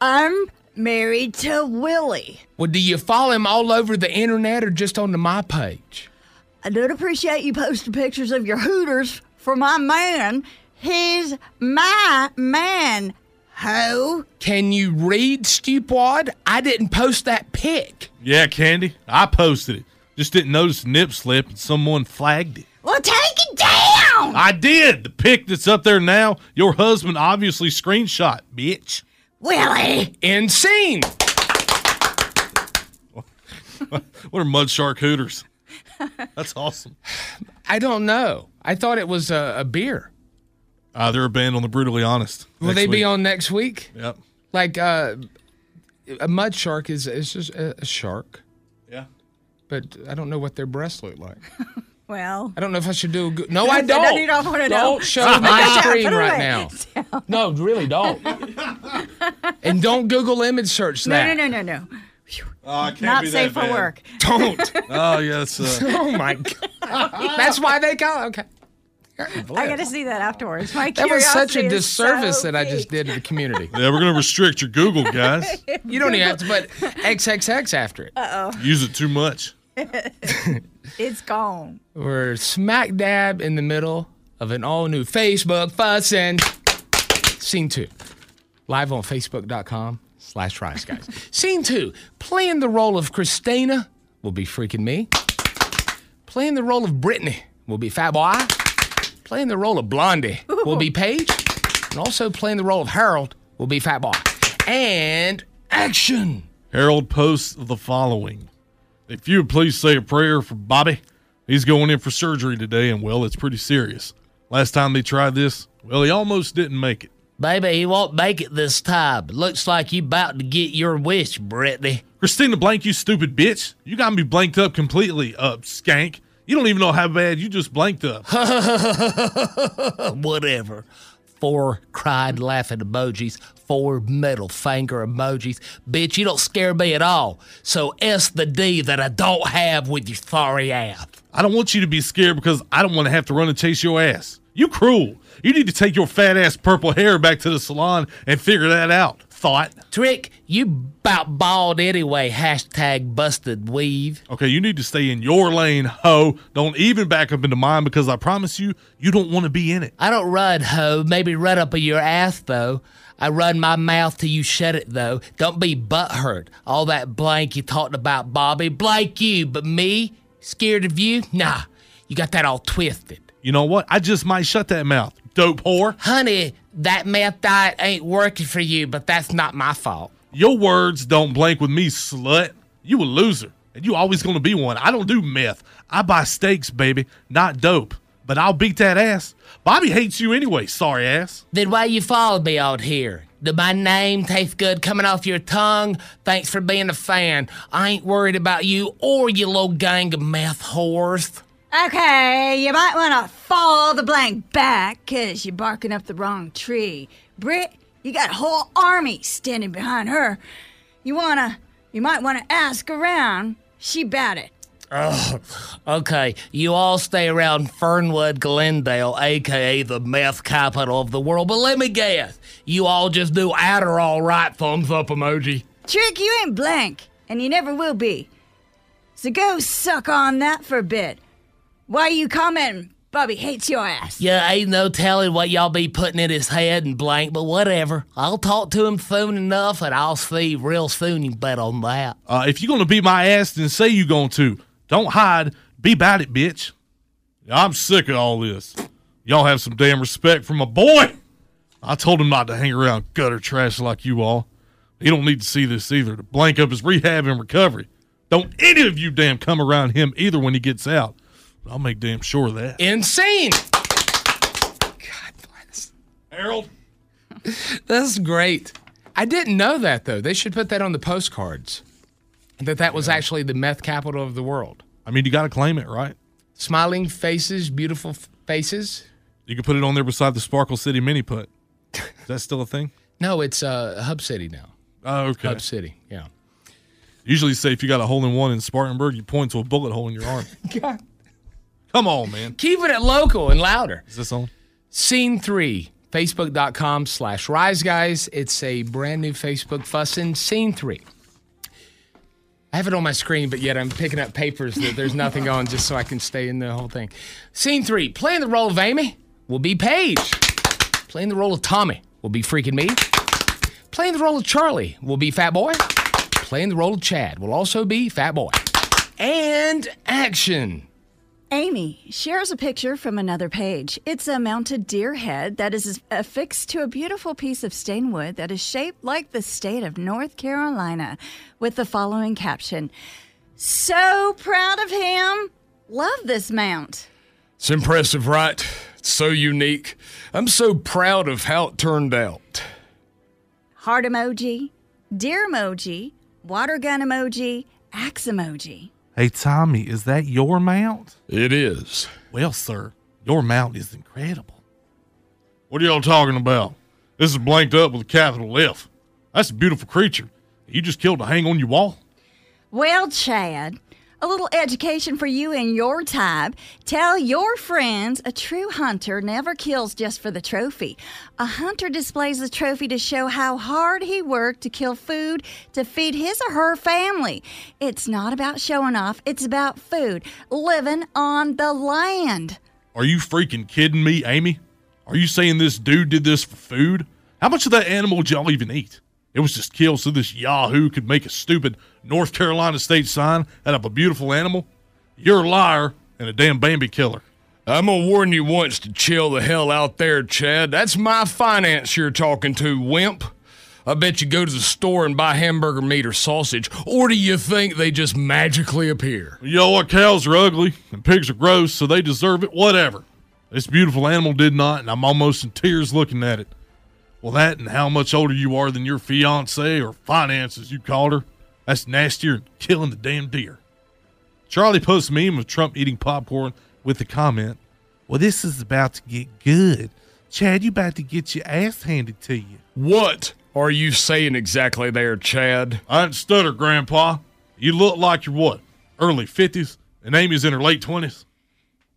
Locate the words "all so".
137.02-137.94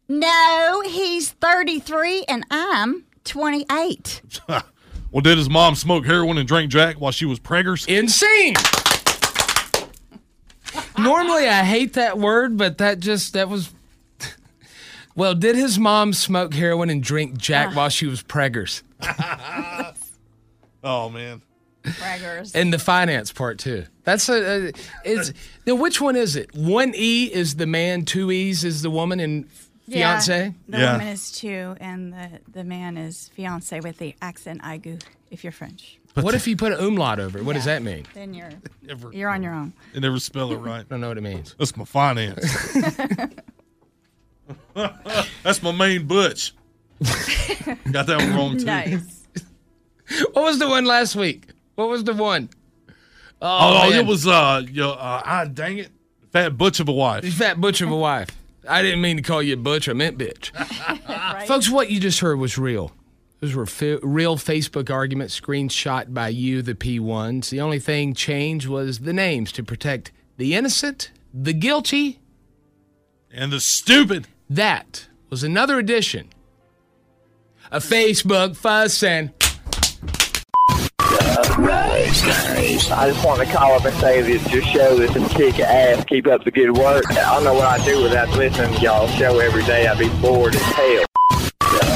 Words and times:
No, 0.10 0.84
he's 0.86 1.32
33 1.32 2.26
and 2.28 2.46
I'm 2.52 3.06
28. 3.24 4.22
well, 4.50 5.22
did 5.22 5.38
his 5.38 5.50
mom 5.50 5.76
smoke 5.76 6.06
heroin 6.06 6.38
and 6.38 6.46
drink 6.46 6.72
Jack 6.72 7.00
while 7.00 7.14
she 7.14 7.24
was 7.24 7.40
preggers? 7.40 7.88
Insane! 7.88 8.56
Normally, 10.98 11.48
I 11.48 11.64
hate 11.64 11.94
that 11.94 12.18
word, 12.18 12.58
but 12.58 12.78
that 12.80 13.00
just, 13.00 13.34
that 13.34 13.50
was. 13.50 13.72
Well, 15.14 15.36
did 15.36 15.58
his 15.58 15.78
mom 15.78 16.14
smoke 16.14 16.54
heroin 16.54 16.90
and 16.90 17.04
drink 17.04 17.38
Jack 17.38 17.72
ah. 17.72 17.76
while 17.76 17.90
she 17.90 18.08
was 18.08 18.24
preggers? 18.24 18.82
oh, 20.84 21.10
man. 21.10 21.42
Braggers. 21.84 22.56
And 22.56 22.72
the 22.72 22.80
finance 22.80 23.32
part 23.32 23.60
too. 23.60 23.86
That's 24.04 24.30
a, 24.30 24.68
a 24.68 24.72
is 25.04 25.34
now 25.66 25.76
which 25.76 26.00
one 26.00 26.16
is 26.16 26.36
it? 26.36 26.54
One 26.56 26.94
E 26.96 27.26
is 27.26 27.56
the 27.56 27.66
man, 27.66 28.06
two 28.06 28.32
E's 28.32 28.64
is 28.64 28.82
the 28.82 28.90
woman, 28.90 29.20
and 29.20 29.50
fiance. 29.90 30.54
The 30.68 30.78
woman 30.78 31.08
is 31.08 31.32
two, 31.32 31.76
and 31.80 32.14
the, 32.14 32.30
the 32.52 32.64
man 32.64 32.98
is 32.98 33.30
fiance 33.34 33.80
with 33.80 33.98
the 33.98 34.16
accent 34.22 34.62
aigu, 34.62 35.02
if 35.30 35.44
you're 35.44 35.52
French. 35.52 36.00
What 36.16 36.34
if 36.36 36.48
you 36.48 36.56
put 36.56 36.74
an 36.74 36.80
umlaut 36.80 37.20
over 37.20 37.38
it? 37.38 37.46
What 37.46 37.54
does 37.54 37.66
that 37.66 37.82
mean? 37.84 38.06
Then 38.14 38.34
you're 38.34 38.50
Never- 38.82 39.12
you're 39.14 39.30
on 39.30 39.44
your 39.44 39.54
own. 39.54 39.74
They 39.94 40.00
never 40.00 40.20
spell 40.20 40.52
it 40.52 40.58
right. 40.58 40.80
I 40.82 40.84
don't 40.84 41.02
know 41.02 41.08
what 41.10 41.18
it 41.18 41.22
means. 41.22 41.56
That's 41.58 41.76
my 41.78 41.86
finance. 41.86 42.74
That's 45.44 45.62
my 45.64 45.72
main 45.72 46.08
butch. 46.08 46.54
Got 47.92 48.08
that 48.08 48.18
one 48.20 48.36
wrong 48.36 48.58
too. 48.58 48.66
Nice. 48.66 49.28
What 50.34 50.44
was 50.44 50.60
the 50.60 50.68
one 50.68 50.86
last 50.86 51.16
week? 51.16 51.48
What 51.76 51.90
was 51.90 52.04
the 52.04 52.14
one? 52.14 52.50
Oh, 53.42 53.90
man. 53.90 54.00
it 54.00 54.06
was 54.06 54.28
uh, 54.28 54.62
yo, 54.70 54.92
uh, 54.92 55.22
ah, 55.26 55.46
dang 55.46 55.80
it, 55.80 55.90
fat 56.32 56.58
butch 56.58 56.80
of 56.80 56.90
a 56.90 56.92
wife. 56.92 57.24
fat 57.34 57.60
butch 57.60 57.82
of 57.82 57.90
a 57.90 57.96
wife. 57.96 58.30
I 58.70 58.84
didn't 58.84 59.02
mean 59.02 59.18
to 59.18 59.24
call 59.24 59.42
you 59.42 59.56
a 59.56 59.58
butch. 59.58 59.90
I 59.90 59.94
meant 59.94 60.18
bitch. 60.18 60.52
Folks, 61.48 61.70
what 61.70 61.90
you 61.90 62.00
just 62.00 62.20
heard 62.20 62.38
was 62.38 62.58
real. 62.58 62.92
Those 63.42 63.56
were 63.56 63.66
fi- 63.66 63.98
real 64.04 64.38
Facebook 64.38 64.92
arguments 64.92 65.40
screenshot 65.40 66.14
by 66.14 66.30
you, 66.30 66.62
the 66.62 66.76
P1s. 66.76 67.50
The 67.50 67.60
only 67.60 67.80
thing 67.80 68.14
changed 68.14 68.68
was 68.68 69.00
the 69.00 69.14
names 69.14 69.52
to 69.54 69.64
protect 69.64 70.12
the 70.38 70.54
innocent, 70.54 71.12
the 71.34 71.54
guilty, 71.54 72.20
and 73.34 73.52
the 73.52 73.60
stupid. 73.60 74.28
That 74.50 75.08
was 75.32 75.44
another 75.44 75.80
edition 75.80 76.30
of 77.72 77.84
Facebook 77.84 78.56
Fussin' 78.56 79.34
I 82.94 83.10
just 83.10 83.26
want 83.26 83.48
to 83.48 83.54
call 83.54 83.74
up 83.74 83.86
and 83.86 83.96
say 83.98 84.22
that 84.22 84.52
your 84.52 84.62
show 84.64 85.00
is 85.00 85.14
some 85.14 85.28
kick 85.30 85.60
ass. 85.60 86.04
Keep 86.06 86.28
up 86.28 86.44
the 86.44 86.52
good 86.52 86.72
work. 86.72 87.10
I 87.10 87.36
don't 87.36 87.44
know 87.44 87.54
what 87.54 87.66
I'd 87.66 87.86
do 87.86 88.04
without 88.04 88.30
listening 88.30 88.74
to 88.76 88.82
y'all 88.82 89.08
show 89.08 89.40
every 89.40 89.64
day. 89.64 89.88
I'd 89.88 89.98
be 89.98 90.10
bored 90.22 90.56
as 90.56 90.62
hell. 90.62 91.06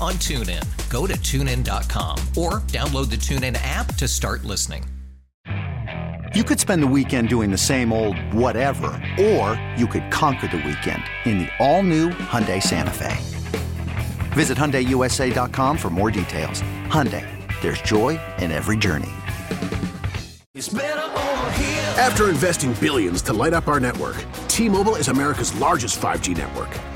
on 0.00 0.14
TuneIn. 0.14 0.62
Go 0.90 1.06
to 1.06 1.14
tunein.com 1.14 2.18
or 2.36 2.60
download 2.68 3.10
the 3.10 3.16
TuneIn 3.16 3.56
app 3.62 3.94
to 3.94 4.08
start 4.08 4.44
listening. 4.44 4.84
You 6.34 6.44
could 6.44 6.60
spend 6.60 6.82
the 6.82 6.86
weekend 6.86 7.28
doing 7.30 7.50
the 7.50 7.58
same 7.58 7.92
old 7.92 8.18
whatever, 8.34 8.88
or 9.18 9.60
you 9.76 9.86
could 9.86 10.10
conquer 10.10 10.48
the 10.48 10.58
weekend 10.58 11.02
in 11.24 11.38
the 11.38 11.48
all-new 11.58 12.10
Hyundai 12.10 12.62
Santa 12.62 12.90
Fe. 12.90 13.16
Visit 14.34 14.58
HyundaiUSA.com 14.58 15.78
for 15.78 15.88
more 15.88 16.10
details. 16.10 16.60
Hyundai, 16.88 17.24
there's 17.62 17.80
joy 17.80 18.20
in 18.38 18.50
every 18.50 18.76
journey. 18.76 19.08
After 21.96 22.28
investing 22.28 22.74
billions 22.74 23.22
to 23.22 23.32
light 23.32 23.54
up 23.54 23.68
our 23.68 23.80
network, 23.80 24.22
T-Mobile 24.48 24.96
is 24.96 25.08
America's 25.08 25.58
largest 25.58 25.98
5G 25.98 26.36
network. 26.36 26.68